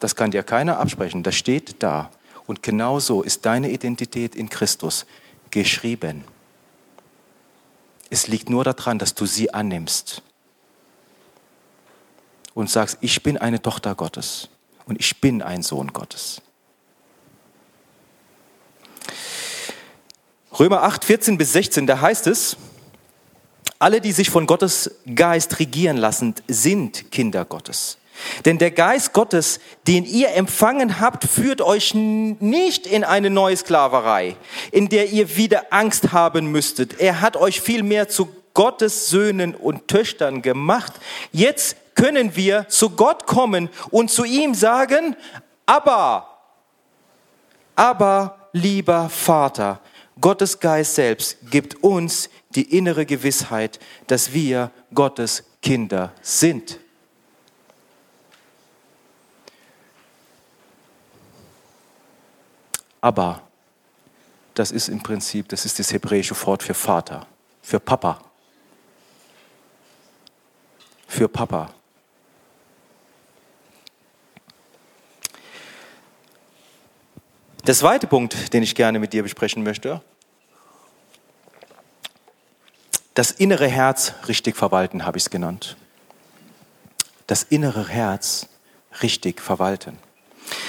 Das 0.00 0.16
kann 0.16 0.30
dir 0.30 0.42
keiner 0.42 0.78
absprechen, 0.78 1.22
das 1.22 1.34
steht 1.34 1.82
da. 1.82 2.10
Und 2.46 2.62
genauso 2.62 3.22
ist 3.22 3.44
deine 3.44 3.70
Identität 3.70 4.34
in 4.34 4.48
Christus 4.48 5.06
geschrieben. 5.50 6.24
Es 8.10 8.26
liegt 8.26 8.48
nur 8.48 8.64
daran, 8.64 8.98
dass 8.98 9.14
du 9.14 9.26
sie 9.26 9.52
annimmst 9.52 10.22
und 12.58 12.68
sagst, 12.68 12.98
ich 13.02 13.22
bin 13.22 13.38
eine 13.38 13.62
Tochter 13.62 13.94
Gottes 13.94 14.48
und 14.86 14.98
ich 14.98 15.20
bin 15.20 15.42
ein 15.42 15.62
Sohn 15.62 15.92
Gottes. 15.92 16.42
Römer 20.58 20.82
8, 20.82 21.04
14 21.04 21.38
bis 21.38 21.52
16, 21.52 21.86
da 21.86 22.00
heißt 22.00 22.26
es, 22.26 22.56
alle, 23.78 24.00
die 24.00 24.10
sich 24.10 24.28
von 24.28 24.48
Gottes 24.48 24.90
Geist 25.14 25.60
regieren 25.60 25.98
lassen, 25.98 26.34
sind 26.48 27.12
Kinder 27.12 27.44
Gottes. 27.44 27.98
Denn 28.44 28.58
der 28.58 28.72
Geist 28.72 29.12
Gottes, 29.12 29.60
den 29.86 30.04
ihr 30.04 30.34
empfangen 30.34 30.98
habt, 30.98 31.26
führt 31.26 31.60
euch 31.60 31.94
nicht 31.94 32.88
in 32.88 33.04
eine 33.04 33.30
neue 33.30 33.56
Sklaverei, 33.56 34.34
in 34.72 34.88
der 34.88 35.10
ihr 35.10 35.36
wieder 35.36 35.66
Angst 35.70 36.10
haben 36.10 36.50
müsstet. 36.50 36.98
Er 36.98 37.20
hat 37.20 37.36
euch 37.36 37.60
vielmehr 37.60 38.08
zu 38.08 38.28
Gottes 38.52 39.10
Söhnen 39.10 39.54
und 39.54 39.86
Töchtern 39.86 40.42
gemacht. 40.42 40.94
Jetzt 41.30 41.76
können 41.98 42.36
wir 42.36 42.68
zu 42.68 42.90
Gott 42.90 43.26
kommen 43.26 43.68
und 43.90 44.08
zu 44.10 44.24
ihm 44.24 44.54
sagen, 44.54 45.16
aber, 45.66 46.38
aber, 47.74 48.48
lieber 48.52 49.08
Vater, 49.10 49.80
Gottes 50.20 50.60
Geist 50.60 50.94
selbst 50.94 51.38
gibt 51.50 51.82
uns 51.82 52.30
die 52.50 52.76
innere 52.76 53.04
Gewissheit, 53.04 53.80
dass 54.06 54.32
wir 54.32 54.70
Gottes 54.94 55.42
Kinder 55.60 56.12
sind. 56.22 56.78
Aber 63.00 63.42
das 64.54 64.70
ist 64.70 64.88
im 64.88 65.02
Prinzip, 65.02 65.48
das 65.48 65.64
ist 65.64 65.80
das 65.80 65.92
hebräische 65.92 66.34
Wort 66.46 66.62
für 66.62 66.74
Vater, 66.74 67.26
für 67.60 67.80
Papa. 67.80 68.20
Für 71.08 71.28
Papa. 71.28 71.74
Der 77.68 77.74
zweite 77.74 78.06
Punkt, 78.06 78.54
den 78.54 78.62
ich 78.62 78.74
gerne 78.74 78.98
mit 78.98 79.12
dir 79.12 79.22
besprechen 79.22 79.62
möchte, 79.62 80.00
das 83.12 83.30
innere 83.30 83.66
Herz 83.66 84.14
richtig 84.26 84.56
verwalten, 84.56 85.04
habe 85.04 85.18
ich 85.18 85.24
es 85.24 85.30
genannt. 85.30 85.76
Das 87.26 87.42
innere 87.42 87.86
Herz 87.86 88.46
richtig 89.02 89.42
verwalten. 89.42 89.98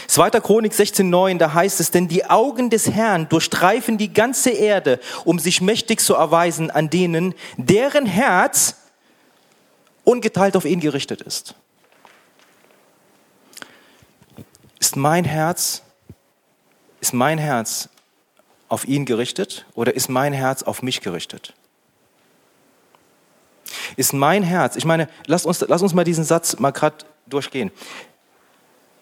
2. 0.08 0.30
Chronik 0.42 0.74
16,9, 0.74 1.38
da 1.38 1.54
heißt 1.54 1.80
es, 1.80 1.90
denn 1.90 2.10
die 2.10 2.26
Augen 2.26 2.70
des 2.70 2.92
Herrn 2.92 3.30
durchstreifen 3.30 3.98
die 3.98 4.12
ganze 4.12 4.50
Erde, 4.50 5.00
um 5.24 5.40
sich 5.40 5.62
mächtig 5.62 6.02
zu 6.02 6.16
erweisen 6.16 6.70
an 6.70 6.90
denen, 6.90 7.34
deren 7.56 8.08
Herz 8.08 8.76
ungeteilt 10.04 10.58
auf 10.58 10.66
ihn 10.66 10.82
gerichtet 10.82 11.22
ist. 11.22 11.56
Ist 14.82 14.98
mein 14.98 15.24
Herz, 15.24 15.84
ist 17.00 17.14
mein 17.14 17.38
Herz 17.38 17.90
auf 18.68 18.88
ihn 18.88 19.06
gerichtet 19.06 19.66
oder 19.74 19.96
ist 19.96 20.10
mein 20.10 20.34
Herz 20.34 20.64
auf 20.64 20.82
mich 20.82 21.02
gerichtet? 21.02 21.54
Ist 23.96 24.14
mein 24.14 24.44
Herz, 24.44 24.76
ich 24.76 24.86
meine, 24.86 25.08
lass 25.26 25.46
uns, 25.46 25.64
lass 25.68 25.82
uns 25.82 25.94
mal 25.94 26.04
diesen 26.04 26.24
Satz 26.24 26.60
mal 26.60 26.72
gerade 26.72 27.06
durchgehen 27.28 27.72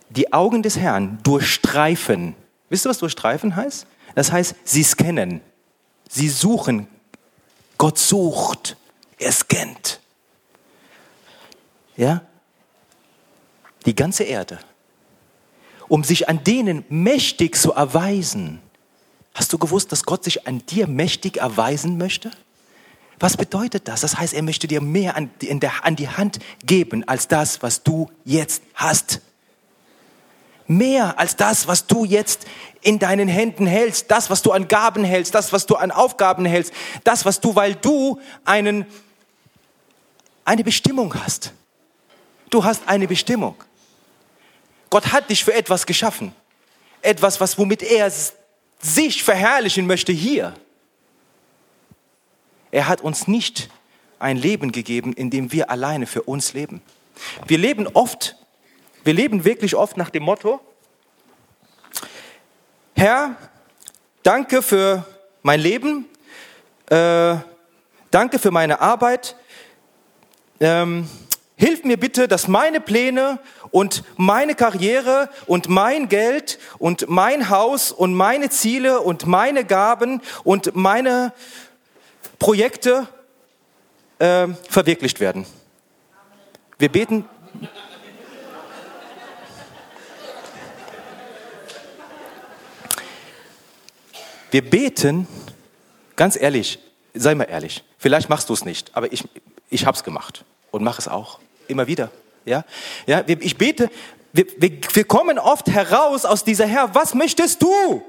die 0.09 0.31
Augen 0.33 0.63
des 0.63 0.77
Herrn 0.77 1.19
durchstreifen. 1.23 2.35
Wisst 2.69 2.85
ihr, 2.85 2.89
was 2.89 2.99
durchstreifen 2.99 3.55
heißt? 3.55 3.85
Das 4.15 4.31
heißt, 4.31 4.55
sie 4.63 4.83
scannen. 4.83 5.41
Sie 6.09 6.29
suchen. 6.29 6.87
Gott 7.77 7.97
sucht. 7.97 8.77
Er 9.19 9.31
scannt. 9.31 9.99
Ja? 11.95 12.21
Die 13.85 13.95
ganze 13.95 14.23
Erde. 14.23 14.59
Um 15.87 16.03
sich 16.03 16.29
an 16.29 16.43
denen 16.43 16.83
mächtig 16.89 17.57
zu 17.57 17.73
erweisen. 17.73 18.61
Hast 19.33 19.53
du 19.53 19.57
gewusst, 19.57 19.91
dass 19.91 20.03
Gott 20.03 20.23
sich 20.23 20.47
an 20.47 20.63
dir 20.65 20.87
mächtig 20.87 21.37
erweisen 21.37 21.97
möchte? 21.97 22.31
Was 23.19 23.37
bedeutet 23.37 23.87
das? 23.87 24.01
Das 24.01 24.17
heißt, 24.17 24.33
er 24.33 24.43
möchte 24.43 24.67
dir 24.67 24.81
mehr 24.81 25.15
an, 25.15 25.31
der, 25.41 25.85
an 25.85 25.95
die 25.95 26.09
Hand 26.09 26.39
geben 26.65 27.07
als 27.07 27.27
das, 27.27 27.63
was 27.63 27.83
du 27.83 28.09
jetzt 28.25 28.61
hast 28.75 29.21
mehr 30.67 31.17
als 31.17 31.35
das, 31.35 31.67
was 31.67 31.87
du 31.87 32.05
jetzt 32.05 32.45
in 32.81 32.99
deinen 32.99 33.27
Händen 33.27 33.65
hältst, 33.65 34.11
das, 34.11 34.29
was 34.29 34.41
du 34.41 34.51
an 34.51 34.67
Gaben 34.67 35.03
hältst, 35.03 35.33
das, 35.33 35.51
was 35.51 35.65
du 35.65 35.75
an 35.75 35.91
Aufgaben 35.91 36.45
hältst, 36.45 36.73
das, 37.03 37.25
was 37.25 37.39
du, 37.39 37.55
weil 37.55 37.75
du 37.75 38.19
einen, 38.45 38.85
eine 40.45 40.63
Bestimmung 40.63 41.13
hast. 41.15 41.53
Du 42.49 42.63
hast 42.63 42.87
eine 42.87 43.07
Bestimmung. 43.07 43.55
Gott 44.89 45.11
hat 45.11 45.29
dich 45.29 45.43
für 45.43 45.53
etwas 45.53 45.85
geschaffen. 45.85 46.33
Etwas, 47.01 47.39
was, 47.39 47.57
womit 47.57 47.83
er 47.83 48.11
sich 48.79 49.23
verherrlichen 49.23 49.87
möchte 49.87 50.11
hier. 50.11 50.53
Er 52.71 52.87
hat 52.87 53.01
uns 53.01 53.27
nicht 53.27 53.69
ein 54.19 54.37
Leben 54.37 54.71
gegeben, 54.71 55.13
in 55.13 55.29
dem 55.29 55.51
wir 55.51 55.69
alleine 55.69 56.05
für 56.05 56.23
uns 56.23 56.53
leben. 56.53 56.81
Wir 57.47 57.57
leben 57.57 57.87
oft 57.87 58.35
wir 59.07 59.13
leben 59.13 59.45
wirklich 59.45 59.73
oft 59.73 59.95
nach 59.95 60.09
dem 60.09 60.23
Motto, 60.23 60.59
Herr, 62.93 63.37
danke 64.21 64.61
für 64.61 65.05
mein 65.43 65.61
Leben, 65.61 66.09
äh, 66.89 67.37
danke 68.11 68.37
für 68.37 68.51
meine 68.51 68.81
Arbeit, 68.81 69.37
ähm, 70.59 71.09
hilf 71.55 71.85
mir 71.85 71.95
bitte, 71.95 72.27
dass 72.27 72.49
meine 72.49 72.81
Pläne 72.81 73.39
und 73.71 74.03
meine 74.15 74.55
Karriere 74.55 75.29
und 75.45 75.69
mein 75.69 76.09
Geld 76.09 76.59
und 76.79 77.09
mein 77.09 77.49
Haus 77.49 77.91
und 77.91 78.13
meine 78.13 78.49
Ziele 78.49 79.01
und 79.01 79.25
meine 79.25 79.65
Gaben 79.65 80.21
und 80.43 80.75
meine 80.75 81.33
Projekte 82.39 83.07
äh, 84.19 84.47
verwirklicht 84.69 85.19
werden. 85.19 85.45
Wir 86.77 86.89
beten, 86.89 87.25
Wir 94.51 94.67
beten, 94.67 95.27
ganz 96.15 96.39
ehrlich, 96.39 96.79
sei 97.13 97.35
mal 97.35 97.43
ehrlich, 97.43 97.83
vielleicht 97.97 98.29
machst 98.29 98.47
du 98.49 98.53
es 98.53 98.63
nicht, 98.63 98.95
aber 98.95 99.11
ich, 99.11 99.25
ich 99.69 99.85
habe 99.85 99.97
es 99.97 100.03
gemacht 100.03 100.45
und 100.71 100.83
mache 100.83 101.01
es 101.01 101.07
auch, 101.07 101.39
immer 101.67 101.87
wieder. 101.87 102.11
Ja, 102.47 102.63
ja 103.05 103.23
ich 103.27 103.57
bete, 103.57 103.89
wir, 104.33 104.45
wir, 104.57 104.79
wir 104.93 105.03
kommen 105.03 105.37
oft 105.37 105.67
heraus 105.67 106.25
aus 106.25 106.43
dieser 106.43 106.65
Herr, 106.65 106.95
was 106.95 107.13
möchtest 107.13 107.61
du? 107.61 108.03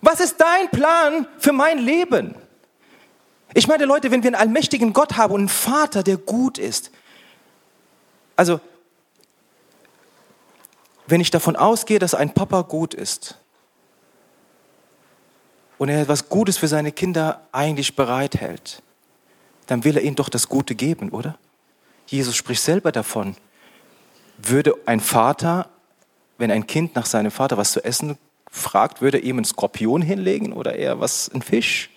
Was 0.00 0.20
ist 0.20 0.38
dein 0.38 0.68
Plan 0.70 1.26
für 1.38 1.52
mein 1.52 1.78
Leben? 1.78 2.34
Ich 3.54 3.68
meine, 3.68 3.84
Leute, 3.84 4.10
wenn 4.10 4.22
wir 4.22 4.28
einen 4.28 4.34
allmächtigen 4.40 4.92
Gott 4.92 5.16
haben 5.16 5.32
und 5.32 5.40
einen 5.42 5.48
Vater, 5.48 6.02
der 6.02 6.16
gut 6.16 6.58
ist, 6.58 6.90
also 8.36 8.60
wenn 11.06 11.20
ich 11.20 11.30
davon 11.30 11.54
ausgehe, 11.54 11.98
dass 11.98 12.14
ein 12.14 12.34
Papa 12.34 12.62
gut 12.62 12.94
ist 12.94 13.38
und 15.78 15.88
er 15.88 16.02
etwas 16.02 16.28
Gutes 16.28 16.58
für 16.58 16.68
seine 16.68 16.92
Kinder 16.92 17.46
eigentlich 17.52 17.94
bereithält, 17.94 18.82
dann 19.66 19.84
will 19.84 19.96
er 19.96 20.02
ihnen 20.02 20.16
doch 20.16 20.28
das 20.28 20.48
Gute 20.48 20.74
geben, 20.74 21.10
oder? 21.10 21.38
Jesus 22.06 22.36
spricht 22.36 22.62
selber 22.62 22.92
davon. 22.92 23.36
Würde 24.38 24.74
ein 24.86 25.00
Vater, 25.00 25.68
wenn 26.38 26.50
ein 26.50 26.66
Kind 26.66 26.94
nach 26.94 27.06
seinem 27.06 27.30
Vater 27.30 27.56
was 27.56 27.72
zu 27.72 27.84
essen 27.84 28.18
fragt, 28.50 29.00
würde 29.00 29.18
er 29.18 29.24
ihm 29.24 29.36
einen 29.36 29.44
Skorpion 29.44 30.02
hinlegen 30.02 30.52
oder 30.52 30.76
eher 30.76 31.00
was, 31.00 31.30
ein 31.32 31.42
Fisch? 31.42 31.90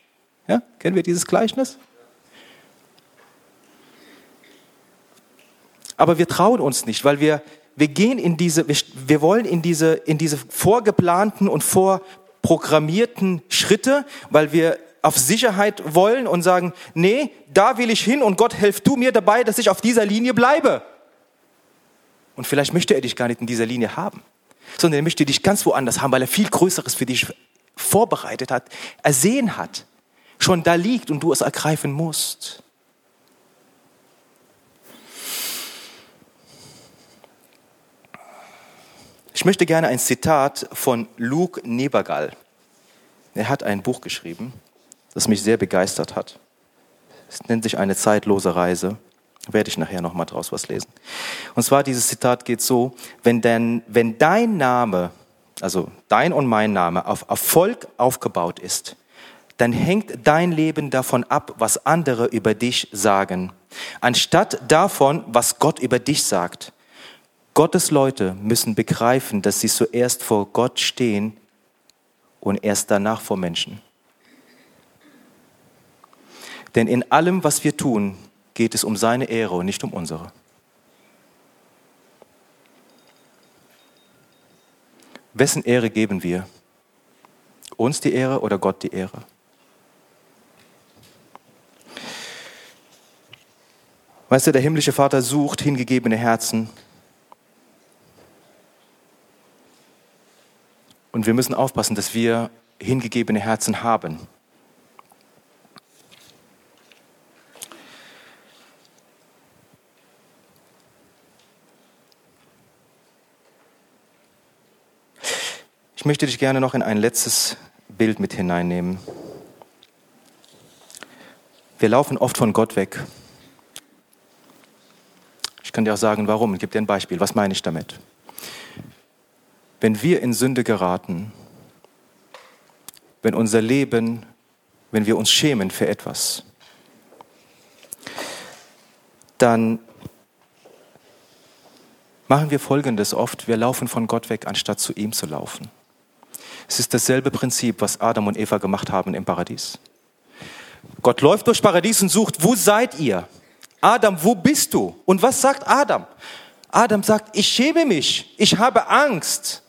Ja? 0.48 0.62
Kennen 0.80 0.96
wir 0.96 1.04
dieses 1.04 1.26
Gleichnis? 1.26 1.78
Aber 5.98 6.17
wir 6.20 6.28
trauen 6.28 6.62
uns 6.62 6.86
nicht, 6.86 7.04
weil 7.04 7.20
wir, 7.20 7.41
wir 7.76 7.88
gehen 7.88 8.20
in 8.20 8.38
diese, 8.38 8.67
wir, 8.67 8.76
wir 9.08 9.22
wollen 9.22 9.46
in 9.46 9.62
diese, 9.62 9.93
in 9.93 10.17
diese 10.17 10.38
vorgeplanten 10.38 11.48
und 11.48 11.63
vorprogrammierten 11.63 13.41
Schritte, 13.50 14.06
weil 14.30 14.52
wir 14.52 14.78
auf 15.08 15.17
Sicherheit 15.17 15.96
wollen 15.96 16.28
und 16.28 16.43
sagen, 16.43 16.74
nee, 16.93 17.32
da 17.54 17.78
will 17.78 17.89
ich 17.89 18.04
hin 18.04 18.22
und 18.22 18.38
Gott, 18.38 18.54
helf 18.54 18.82
du 18.82 18.98
mir 18.98 19.13
dabei, 19.13 19.46
dass 19.46 19.58
ich 19.58 19.70
auf 19.70 19.80
dieser 19.80 20.06
Linie 20.06 20.34
bleibe. 20.34 20.82
Und 22.36 22.46
vielleicht 22.46 22.74
möchte 22.74 22.93
er 22.93 23.00
dich 23.00 23.15
gar 23.15 23.30
nicht 23.30 23.39
in 23.39 23.48
dieser 23.48 23.65
Linie 23.65 23.96
haben, 23.96 24.22
sondern 24.78 25.00
er 25.00 25.04
möchte 25.04 25.26
dich 25.26 25.43
ganz 25.43 25.65
woanders 25.65 26.02
haben, 26.02 26.12
weil 26.12 26.22
er 26.22 26.28
viel 26.28 26.50
Größeres 26.50 26.93
für 26.93 27.06
dich 27.06 27.26
vorbereitet 27.78 28.52
hat, 28.52 28.65
ersehen 29.02 29.56
hat, 29.56 29.86
schon 30.39 30.62
da 30.62 30.76
liegt 30.76 31.10
und 31.10 31.22
du 31.22 31.32
es 31.32 31.39
ergreifen 31.39 31.93
musst. 31.93 32.62
Ich 39.34 39.46
möchte 39.46 39.65
gerne 39.65 39.88
ein 39.88 40.00
Zitat 40.00 40.67
von 40.74 41.08
Luke 41.15 41.62
Nebergall. 41.63 42.34
Er 43.36 43.48
hat 43.48 43.63
ein 43.63 43.84
Buch 43.84 44.02
geschrieben, 44.02 44.52
das 45.17 45.27
mich 45.27 45.41
sehr 45.41 45.58
begeistert 45.58 46.15
hat. 46.15 46.39
Es 47.27 47.43
nennt 47.47 47.63
sich 47.63 47.80
eine 47.80 47.95
zeitlose 47.95 48.56
Reise. 48.56 48.97
Werde 49.49 49.67
ich 49.67 49.80
nachher 49.80 49.99
noch 49.99 50.13
mal 50.13 50.25
draus 50.25 50.51
was 50.51 50.67
lesen. 50.67 50.89
Und 51.56 51.63
zwar 51.63 51.82
dieses 51.82 52.08
Zitat 52.08 52.45
geht 52.45 52.62
so: 52.62 52.93
Wenn 53.23 53.41
denn, 53.41 53.82
wenn 53.88 54.19
dein 54.19 54.58
Name, 54.58 55.10
also 55.60 55.89
dein 56.08 56.34
und 56.34 56.45
mein 56.45 56.71
Name, 56.71 57.08
auf 57.08 57.25
Erfolg 57.30 57.88
aufgebaut 57.97 58.60
ist, 58.60 58.95
dann 59.58 59.73
hängt 59.73 60.19
dein 60.23 60.51
Leben 60.51 60.91
davon 60.91 61.23
ab, 61.23 61.56
was 61.58 61.84
andere 61.88 62.27
über 62.27 62.53
dich 62.53 62.88
sagen, 62.91 63.51
anstatt 64.01 64.62
davon, 64.67 65.23
was 65.25 65.58
Gott 65.58 65.80
über 65.80 65.97
dich 65.97 66.25
sagt. 66.25 66.73
Gottes 67.56 67.89
Leute 67.89 68.36
müssen 68.39 68.75
begreifen, 68.75 69.41
dass 69.41 69.62
sie 69.62 69.67
zuerst 69.67 70.21
vor 70.21 70.45
Gott 70.53 70.80
stehen 70.80 71.38
und 72.39 72.63
erst 72.63 72.91
danach 72.91 73.21
vor 73.21 73.38
Menschen. 73.38 73.82
Denn 76.77 76.87
in 76.87 77.11
allem, 77.11 77.43
was 77.43 77.65
wir 77.65 77.75
tun, 77.75 78.15
geht 78.53 78.73
es 78.73 78.85
um 78.85 78.95
seine 78.95 79.25
Ehre 79.25 79.55
und 79.55 79.65
nicht 79.65 79.83
um 79.83 79.91
unsere. 79.91 80.31
Wessen 85.33 85.65
Ehre 85.65 85.89
geben 85.89 86.23
wir? 86.23 86.47
Uns 87.75 87.99
die 87.99 88.13
Ehre 88.13 88.39
oder 88.39 88.57
Gott 88.57 88.81
die 88.83 88.93
Ehre? 88.93 89.23
Weißt 94.29 94.47
du, 94.47 94.53
der 94.53 94.61
himmlische 94.61 94.93
Vater 94.93 95.21
sucht 95.21 95.61
hingegebene 95.61 96.15
Herzen, 96.15 96.69
Und 101.17 101.25
wir 101.25 101.33
müssen 101.33 101.55
aufpassen, 101.55 101.95
dass 101.95 102.13
wir 102.13 102.51
hingegebene 102.79 103.39
Herzen 103.39 103.81
haben. 103.81 104.19
Möchte 116.08 116.26
dich 116.26 116.39
gerne 116.39 116.60
noch 116.60 116.74
in 116.74 116.82
ein 116.82 116.98
letztes 116.98 117.58
Bild 117.89 118.20
mit 118.20 118.34
hineinnehmen. 118.34 118.98
Wir 121.78 121.89
laufen 121.89 122.17
oft 122.17 122.38
von 122.38 122.54
Gott 122.54 122.76
weg. 122.76 123.04
Ich 125.63 125.72
kann 125.72 125.86
dir 125.86 125.93
auch 125.93 125.98
sagen, 125.98 126.28
warum. 126.28 126.56
Ich 126.56 126.60
gebe 126.60 126.72
dir 126.72 126.80
ein 126.80 126.88
Beispiel. 126.88 127.20
Was 127.20 127.36
meine 127.36 127.54
ich 127.54 127.62
damit? 127.62 128.00
wenn 129.80 130.02
wir 130.02 130.22
in 130.22 130.34
Sünde 130.34 130.63
geraten, 130.63 131.32
wenn 133.22 133.36
unser 133.36 133.62
Leben, 133.62 134.26
wenn 134.91 135.06
wir 135.06 135.17
uns 135.17 135.30
schämen 135.30 135.72
für 135.72 135.88
etwas, 135.88 136.43
dann 139.38 139.80
machen 142.28 142.50
wir 142.50 142.60
Folgendes 142.60 143.13
oft, 143.13 143.48
wir 143.48 143.58
laufen 143.58 143.88
von 143.88 144.08
Gott 144.08 144.30
weg, 144.30 144.48
anstatt 144.48 144.80
zu 144.80 144.93
ihm 144.93 145.12
zu 145.12 145.26
laufen. 145.26 145.70
Es 146.67 146.80
ist 146.80 146.93
dasselbe 146.93 147.32
Prinzip, 147.32 147.82
was 147.82 148.00
Adam 148.00 148.28
und 148.28 148.38
Eva 148.38 148.58
gemacht 148.58 148.91
haben 148.91 149.13
im 149.13 149.26
Paradies. 149.26 149.80
Gott 151.02 151.22
läuft 151.22 151.48
durchs 151.48 151.62
Paradies 151.62 152.02
und 152.02 152.10
sucht, 152.10 152.43
wo 152.43 152.56
seid 152.56 153.00
ihr? 153.00 153.28
Adam, 153.82 154.17
wo 154.22 154.36
bist 154.36 154.74
du? 154.74 154.96
Und 155.06 155.22
was 155.22 155.41
sagt 155.41 155.67
Adam? 155.67 156.06
Adam 156.70 157.04
sagt, 157.04 157.38
ich 157.38 157.48
schäme 157.48 157.86
mich, 157.86 158.34
ich 158.38 158.58
habe 158.58 158.88
Angst. 158.88 159.63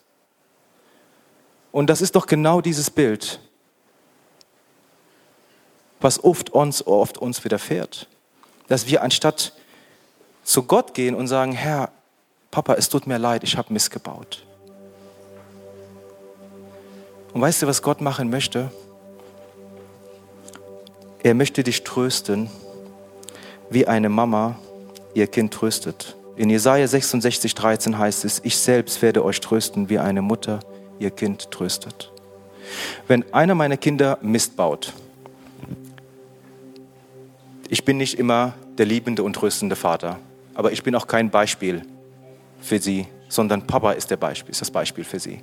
Und 1.70 1.88
das 1.88 2.00
ist 2.00 2.16
doch 2.16 2.26
genau 2.26 2.60
dieses 2.60 2.90
Bild, 2.90 3.40
was 6.00 6.22
oft 6.22 6.50
uns, 6.50 6.86
oft 6.86 7.18
uns 7.18 7.44
widerfährt. 7.44 8.08
Dass 8.68 8.86
wir 8.86 9.02
anstatt 9.02 9.52
zu 10.42 10.62
Gott 10.62 10.94
gehen 10.94 11.14
und 11.14 11.28
sagen, 11.28 11.52
Herr, 11.52 11.90
Papa, 12.50 12.74
es 12.74 12.88
tut 12.88 13.06
mir 13.06 13.18
leid, 13.18 13.44
ich 13.44 13.56
habe 13.56 13.72
missgebaut. 13.72 14.46
Und 17.32 17.40
weißt 17.40 17.62
du, 17.62 17.66
was 17.66 17.82
Gott 17.82 18.00
machen 18.00 18.30
möchte? 18.30 18.70
Er 21.22 21.34
möchte 21.34 21.62
dich 21.62 21.84
trösten, 21.84 22.48
wie 23.70 23.86
eine 23.86 24.08
Mama 24.08 24.56
ihr 25.14 25.26
Kind 25.26 25.52
tröstet. 25.52 26.16
In 26.36 26.50
Jesaja 26.50 26.86
66, 26.86 27.54
13 27.54 27.98
heißt 27.98 28.24
es, 28.24 28.40
ich 28.44 28.56
selbst 28.56 29.02
werde 29.02 29.24
euch 29.24 29.40
trösten, 29.40 29.88
wie 29.88 29.98
eine 29.98 30.22
Mutter 30.22 30.60
ihr 30.98 31.10
Kind 31.10 31.50
tröstet. 31.50 32.12
Wenn 33.08 33.32
einer 33.34 33.54
meiner 33.54 33.76
Kinder 33.76 34.18
Mist 34.22 34.56
baut, 34.56 34.92
ich 37.68 37.84
bin 37.84 37.96
nicht 37.98 38.18
immer 38.18 38.54
der 38.78 38.86
liebende 38.86 39.22
und 39.22 39.34
tröstende 39.34 39.76
Vater, 39.76 40.18
aber 40.54 40.72
ich 40.72 40.82
bin 40.82 40.94
auch 40.94 41.06
kein 41.06 41.30
Beispiel 41.30 41.82
für 42.60 42.78
sie, 42.78 43.06
sondern 43.28 43.66
Papa 43.66 43.92
ist, 43.92 44.10
der 44.10 44.16
Beispiel, 44.16 44.52
ist 44.52 44.60
das 44.60 44.70
Beispiel 44.70 45.04
für 45.04 45.18
sie. 45.18 45.40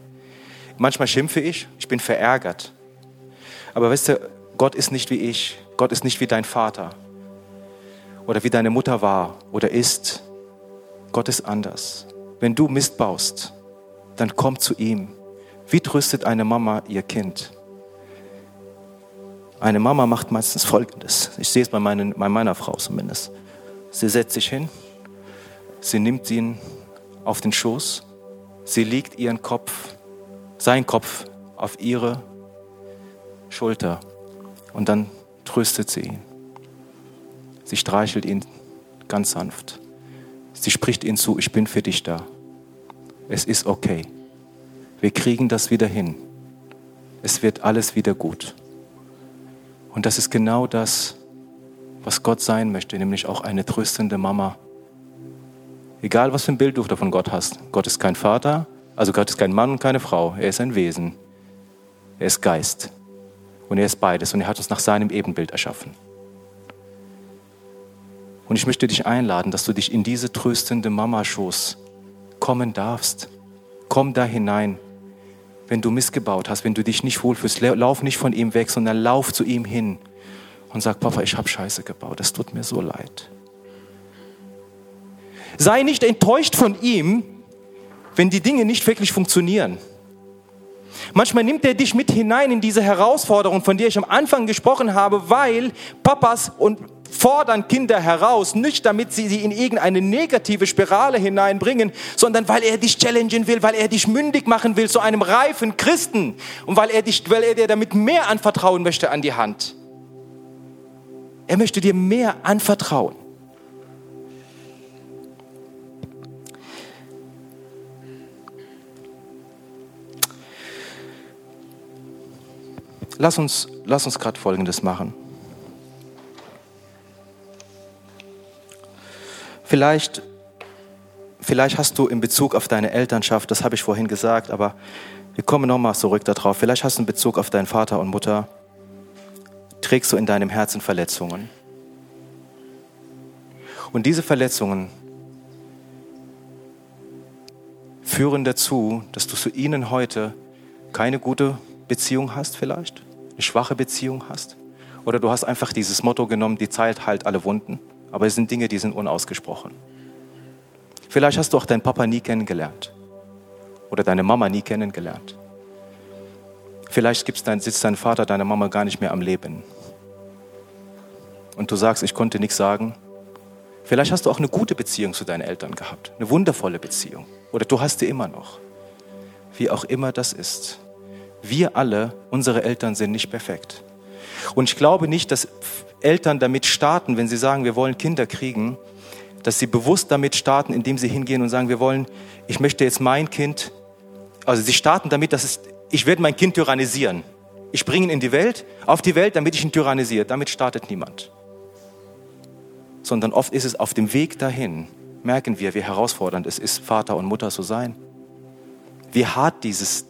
Manchmal 0.77 1.07
schimpfe 1.07 1.39
ich, 1.39 1.67
ich 1.79 1.87
bin 1.87 1.99
verärgert. 1.99 2.73
Aber 3.73 3.89
weißt 3.89 4.09
du, 4.09 4.29
Gott 4.57 4.75
ist 4.75 4.91
nicht 4.91 5.09
wie 5.09 5.19
ich, 5.19 5.57
Gott 5.77 5.91
ist 5.91 6.03
nicht 6.03 6.19
wie 6.19 6.27
dein 6.27 6.43
Vater 6.43 6.91
oder 8.25 8.43
wie 8.43 8.49
deine 8.49 8.69
Mutter 8.69 9.01
war 9.01 9.37
oder 9.51 9.69
ist. 9.69 10.23
Gott 11.11 11.29
ist 11.29 11.41
anders. 11.41 12.07
Wenn 12.39 12.55
du 12.55 12.67
Mist 12.67 12.97
baust, 12.97 13.53
dann 14.15 14.35
komm 14.35 14.59
zu 14.59 14.73
ihm 14.75 15.15
wie 15.67 15.79
tröstet 15.79 16.25
eine 16.25 16.45
Mama 16.45 16.83
ihr 16.87 17.01
Kind? 17.01 17.51
Eine 19.59 19.79
Mama 19.79 20.05
macht 20.05 20.31
meistens 20.31 20.63
Folgendes. 20.63 21.31
Ich 21.39 21.49
sehe 21.49 21.63
es 21.63 21.69
bei, 21.69 21.79
meinen, 21.79 22.13
bei 22.13 22.29
meiner 22.29 22.53
Frau 22.53 22.73
zumindest. 22.73 23.31
Sie 23.89 24.09
setzt 24.09 24.33
sich 24.33 24.47
hin, 24.49 24.69
sie 25.79 25.99
nimmt 25.99 26.29
ihn 26.29 26.59
auf 27.23 27.41
den 27.41 27.51
Schoß, 27.51 28.03
sie 28.63 28.83
legt 28.83 29.17
ihren 29.17 29.41
Kopf, 29.41 29.94
seinen 30.65 30.87
Kopf 30.87 31.25
auf 31.55 31.79
ihre 31.79 32.23
Schulter 33.49 33.99
und 34.73 34.89
dann 34.89 35.05
tröstet 35.45 35.91
sie 35.91 36.01
ihn. 36.01 36.19
Sie 37.63 37.77
streichelt 37.77 38.25
ihn 38.25 38.43
ganz 39.07 39.31
sanft. 39.31 39.79
Sie 40.53 40.71
spricht 40.71 41.03
ihm 41.03 41.17
zu, 41.17 41.37
ich 41.37 41.51
bin 41.51 41.67
für 41.67 41.83
dich 41.83 42.01
da. 42.01 42.23
Es 43.29 43.45
ist 43.45 43.67
okay. 43.67 44.07
Wir 45.01 45.11
kriegen 45.11 45.49
das 45.49 45.69
wieder 45.69 45.85
hin. 45.85 46.15
Es 47.21 47.43
wird 47.43 47.63
alles 47.63 47.95
wieder 47.95 48.15
gut. 48.15 48.55
Und 49.93 50.07
das 50.07 50.17
ist 50.17 50.31
genau 50.31 50.65
das, 50.65 51.15
was 52.03 52.23
Gott 52.23 52.41
sein 52.41 52.71
möchte, 52.71 52.97
nämlich 52.97 53.27
auch 53.27 53.41
eine 53.41 53.65
tröstende 53.65 54.17
Mama. 54.17 54.57
Egal, 56.01 56.33
was 56.33 56.45
für 56.45 56.53
ein 56.53 56.57
Bild 56.57 56.77
du 56.77 56.83
davon 56.83 57.11
Gott 57.11 57.31
hast. 57.31 57.59
Gott 57.71 57.85
ist 57.85 57.99
kein 57.99 58.15
Vater, 58.15 58.65
also 58.95 59.11
Gott 59.11 59.29
ist 59.29 59.37
kein 59.37 59.53
Mann 59.53 59.71
und 59.71 59.79
keine 59.79 59.99
Frau. 59.99 60.35
Er 60.39 60.49
ist 60.49 60.61
ein 60.61 60.75
Wesen. 60.75 61.15
Er 62.19 62.27
ist 62.27 62.41
Geist. 62.41 62.91
Und 63.69 63.77
er 63.77 63.85
ist 63.85 63.99
beides. 63.99 64.33
Und 64.33 64.41
er 64.41 64.47
hat 64.47 64.57
uns 64.57 64.69
nach 64.69 64.79
seinem 64.79 65.09
Ebenbild 65.09 65.51
erschaffen. 65.51 65.91
Und 68.47 68.55
ich 68.57 68.67
möchte 68.67 68.87
dich 68.87 69.05
einladen, 69.05 69.51
dass 69.51 69.65
du 69.65 69.73
dich 69.73 69.91
in 69.91 70.03
diese 70.03 70.31
tröstende 70.31 70.89
Mama-Schoß 70.89 71.77
kommen 72.39 72.73
darfst 72.73 73.29
Komm 73.89 74.13
da 74.13 74.25
hinein. 74.25 74.77
Wenn 75.67 75.81
du 75.81 75.89
missgebaut 75.89 76.49
hast, 76.49 76.63
wenn 76.63 76.73
du 76.73 76.83
dich 76.83 77.03
nicht 77.03 77.23
wohlfühlst, 77.23 77.61
lauf 77.61 78.03
nicht 78.03 78.17
von 78.17 78.33
ihm 78.33 78.53
weg, 78.53 78.69
sondern 78.69 78.97
lauf 78.97 79.33
zu 79.33 79.43
ihm 79.43 79.65
hin 79.65 79.97
und 80.73 80.81
sag, 80.81 80.99
Papa, 80.99 81.21
ich 81.21 81.37
habe 81.37 81.47
Scheiße 81.47 81.83
gebaut, 81.83 82.19
es 82.19 82.33
tut 82.33 82.53
mir 82.53 82.63
so 82.63 82.81
leid. 82.81 83.29
Sei 85.57 85.83
nicht 85.83 86.03
enttäuscht 86.03 86.55
von 86.55 86.79
ihm, 86.81 87.23
wenn 88.15 88.29
die 88.29 88.41
Dinge 88.41 88.65
nicht 88.65 88.85
wirklich 88.87 89.11
funktionieren. 89.11 89.77
Manchmal 91.13 91.43
nimmt 91.43 91.65
er 91.65 91.73
dich 91.73 91.93
mit 91.93 92.11
hinein 92.11 92.51
in 92.51 92.61
diese 92.61 92.81
Herausforderung, 92.81 93.63
von 93.63 93.77
der 93.77 93.87
ich 93.87 93.97
am 93.97 94.05
Anfang 94.05 94.47
gesprochen 94.47 94.93
habe, 94.93 95.29
weil 95.29 95.71
Papas 96.03 96.51
und 96.57 96.79
fordern 97.11 97.67
Kinder 97.67 97.99
heraus, 97.99 98.55
nicht 98.55 98.85
damit 98.85 99.13
sie 99.13 99.27
sie 99.27 99.41
in 99.41 99.51
irgendeine 99.51 100.01
negative 100.01 100.67
Spirale 100.67 101.17
hineinbringen, 101.17 101.91
sondern 102.15 102.47
weil 102.47 102.63
er 102.63 102.77
dich 102.77 102.97
challengen 102.97 103.47
will, 103.47 103.63
weil 103.63 103.75
er 103.75 103.87
dich 103.87 104.07
mündig 104.07 104.47
machen 104.47 104.75
will 104.75 104.89
zu 104.89 104.99
einem 104.99 105.21
reifen 105.21 105.77
Christen 105.77 106.35
und 106.65 106.75
weil 106.77 106.89
er, 106.89 107.01
dich, 107.01 107.23
weil 107.29 107.43
er 107.43 107.55
dir 107.55 107.67
damit 107.67 107.93
mehr 107.93 108.27
anvertrauen 108.27 108.83
möchte 108.83 109.11
an 109.11 109.21
die 109.21 109.33
Hand. 109.33 109.75
Er 111.47 111.57
möchte 111.57 111.79
dir 111.79 111.93
mehr 111.93 112.35
anvertrauen. 112.43 113.15
Lass 123.17 123.37
uns, 123.37 123.67
lass 123.85 124.05
uns 124.05 124.19
gerade 124.19 124.39
Folgendes 124.39 124.83
machen. 124.83 125.13
Vielleicht, 129.63 130.21
vielleicht 131.41 131.77
hast 131.77 131.97
du 131.97 132.07
in 132.07 132.19
Bezug 132.19 132.55
auf 132.55 132.67
deine 132.67 132.91
Elternschaft, 132.91 133.49
das 133.49 133.63
habe 133.63 133.75
ich 133.75 133.83
vorhin 133.83 134.07
gesagt, 134.07 134.51
aber 134.51 134.75
wir 135.33 135.43
kommen 135.43 135.67
nochmal 135.67 135.95
zurück 135.95 136.23
darauf. 136.23 136.57
Vielleicht 136.57 136.83
hast 136.83 136.97
du 136.97 137.01
in 137.01 137.05
Bezug 137.05 137.37
auf 137.37 137.49
deinen 137.49 137.65
Vater 137.65 137.99
und 137.99 138.07
Mutter, 138.07 138.47
trägst 139.81 140.11
du 140.13 140.17
in 140.17 140.25
deinem 140.25 140.49
Herzen 140.49 140.81
Verletzungen. 140.81 141.49
Und 143.91 144.05
diese 144.05 144.23
Verletzungen 144.23 144.89
führen 148.03 148.43
dazu, 148.43 149.03
dass 149.11 149.27
du 149.27 149.35
zu 149.35 149.49
ihnen 149.49 149.89
heute 149.89 150.33
keine 150.93 151.19
gute 151.19 151.57
Beziehung 151.87 152.35
hast 152.35 152.57
vielleicht, 152.57 153.03
eine 153.33 153.41
schwache 153.41 153.75
Beziehung 153.75 154.23
hast. 154.29 154.57
Oder 155.05 155.19
du 155.19 155.29
hast 155.29 155.43
einfach 155.43 155.71
dieses 155.71 156.01
Motto 156.01 156.25
genommen, 156.25 156.57
die 156.57 156.69
Zeit 156.69 157.05
heilt 157.05 157.25
alle 157.25 157.43
Wunden. 157.43 157.79
Aber 158.11 158.25
es 158.25 158.35
sind 158.35 158.49
Dinge, 158.49 158.67
die 158.67 158.79
sind 158.79 158.93
unausgesprochen. 158.93 159.71
Vielleicht 161.09 161.37
hast 161.37 161.53
du 161.53 161.57
auch 161.57 161.65
deinen 161.65 161.81
Papa 161.81 162.07
nie 162.07 162.21
kennengelernt. 162.21 162.93
Oder 163.91 164.03
deine 164.03 164.23
Mama 164.23 164.49
nie 164.49 164.63
kennengelernt. 164.63 165.37
Vielleicht 166.89 167.47
dein, 167.47 167.59
sitzt 167.59 167.83
dein 167.83 167.95
Vater, 167.95 168.25
deine 168.25 168.45
Mama 168.45 168.67
gar 168.67 168.85
nicht 168.85 168.99
mehr 168.99 169.11
am 169.11 169.21
Leben. 169.21 169.63
Und 171.55 171.69
du 171.69 171.75
sagst, 171.75 172.03
ich 172.03 172.13
konnte 172.13 172.39
nichts 172.39 172.57
sagen. 172.57 172.95
Vielleicht 173.83 174.11
hast 174.11 174.25
du 174.25 174.31
auch 174.31 174.39
eine 174.39 174.49
gute 174.49 174.73
Beziehung 174.73 175.13
zu 175.13 175.23
deinen 175.23 175.41
Eltern 175.41 175.75
gehabt. 175.75 176.11
Eine 176.17 176.29
wundervolle 176.29 176.79
Beziehung. 176.79 177.27
Oder 177.51 177.65
du 177.65 177.79
hast 177.79 177.99
sie 177.99 178.07
immer 178.07 178.27
noch. 178.27 178.59
Wie 179.57 179.69
auch 179.69 179.83
immer 179.83 180.11
das 180.11 180.33
ist 180.33 180.79
wir 181.49 181.75
alle, 181.75 182.13
unsere 182.31 182.63
Eltern 182.63 182.95
sind 182.95 183.11
nicht 183.11 183.29
perfekt. 183.29 183.83
Und 184.53 184.69
ich 184.69 184.75
glaube 184.75 185.07
nicht, 185.07 185.31
dass 185.31 185.47
Eltern 186.01 186.39
damit 186.39 186.65
starten, 186.65 187.17
wenn 187.17 187.27
sie 187.27 187.37
sagen, 187.37 187.63
wir 187.63 187.75
wollen 187.75 187.97
Kinder 187.97 188.27
kriegen, 188.27 188.77
dass 189.43 189.59
sie 189.59 189.67
bewusst 189.67 190.11
damit 190.11 190.35
starten, 190.35 190.73
indem 190.73 190.97
sie 190.97 191.07
hingehen 191.07 191.41
und 191.41 191.49
sagen, 191.49 191.69
wir 191.69 191.79
wollen, 191.79 192.07
ich 192.47 192.59
möchte 192.59 192.83
jetzt 192.83 192.99
mein 192.99 193.29
Kind, 193.29 193.71
also 194.45 194.61
sie 194.61 194.73
starten 194.73 195.09
damit, 195.09 195.33
dass 195.33 195.43
es, 195.43 195.59
ich 195.91 196.05
werde 196.05 196.21
mein 196.21 196.35
Kind 196.35 196.55
tyrannisieren. 196.55 197.23
Ich 197.71 197.85
bringe 197.85 198.07
ihn 198.07 198.09
in 198.09 198.19
die 198.19 198.31
Welt, 198.31 198.65
auf 198.85 199.01
die 199.01 199.15
Welt, 199.15 199.35
damit 199.35 199.55
ich 199.55 199.63
ihn 199.63 199.71
tyrannisiere. 199.71 200.25
Damit 200.25 200.49
startet 200.49 200.89
niemand. 200.89 201.31
Sondern 203.03 203.33
oft 203.33 203.53
ist 203.53 203.65
es 203.65 203.79
auf 203.79 203.93
dem 203.93 204.13
Weg 204.13 204.39
dahin, 204.39 204.87
merken 205.23 205.59
wir, 205.59 205.73
wie 205.73 205.81
herausfordernd 205.81 206.47
es 206.47 206.59
ist, 206.59 206.79
Vater 206.79 207.15
und 207.15 207.25
Mutter 207.25 207.49
zu 207.49 207.63
sein. 207.63 207.95
Wie 209.11 209.25
hart 209.25 209.63
dieses, 209.63 210.05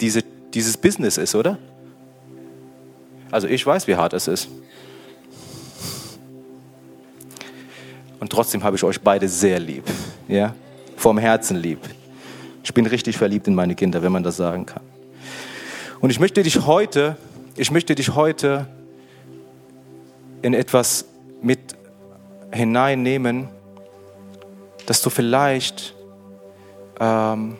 diese 0.00 0.22
dieses 0.56 0.78
Business 0.78 1.18
ist, 1.18 1.34
oder? 1.34 1.58
Also 3.30 3.46
ich 3.46 3.64
weiß, 3.64 3.86
wie 3.88 3.94
hart 3.94 4.14
es 4.14 4.26
ist. 4.26 4.48
Und 8.18 8.32
trotzdem 8.32 8.64
habe 8.64 8.74
ich 8.74 8.82
euch 8.82 8.98
beide 8.98 9.28
sehr 9.28 9.60
lieb. 9.60 9.84
Ja? 10.28 10.54
Vom 10.96 11.18
Herzen 11.18 11.58
lieb. 11.58 11.80
Ich 12.64 12.72
bin 12.72 12.86
richtig 12.86 13.18
verliebt 13.18 13.46
in 13.46 13.54
meine 13.54 13.74
Kinder, 13.74 14.02
wenn 14.02 14.10
man 14.10 14.22
das 14.22 14.38
sagen 14.38 14.64
kann. 14.64 14.82
Und 16.00 16.08
ich 16.08 16.18
möchte 16.18 16.42
dich 16.42 16.64
heute, 16.64 17.18
ich 17.56 17.70
möchte 17.70 17.94
dich 17.94 18.14
heute 18.14 18.66
in 20.40 20.54
etwas 20.54 21.04
mit 21.42 21.76
hineinnehmen, 22.50 23.48
dass 24.86 25.02
du 25.02 25.10
vielleicht 25.10 25.94
ähm, 26.98 27.58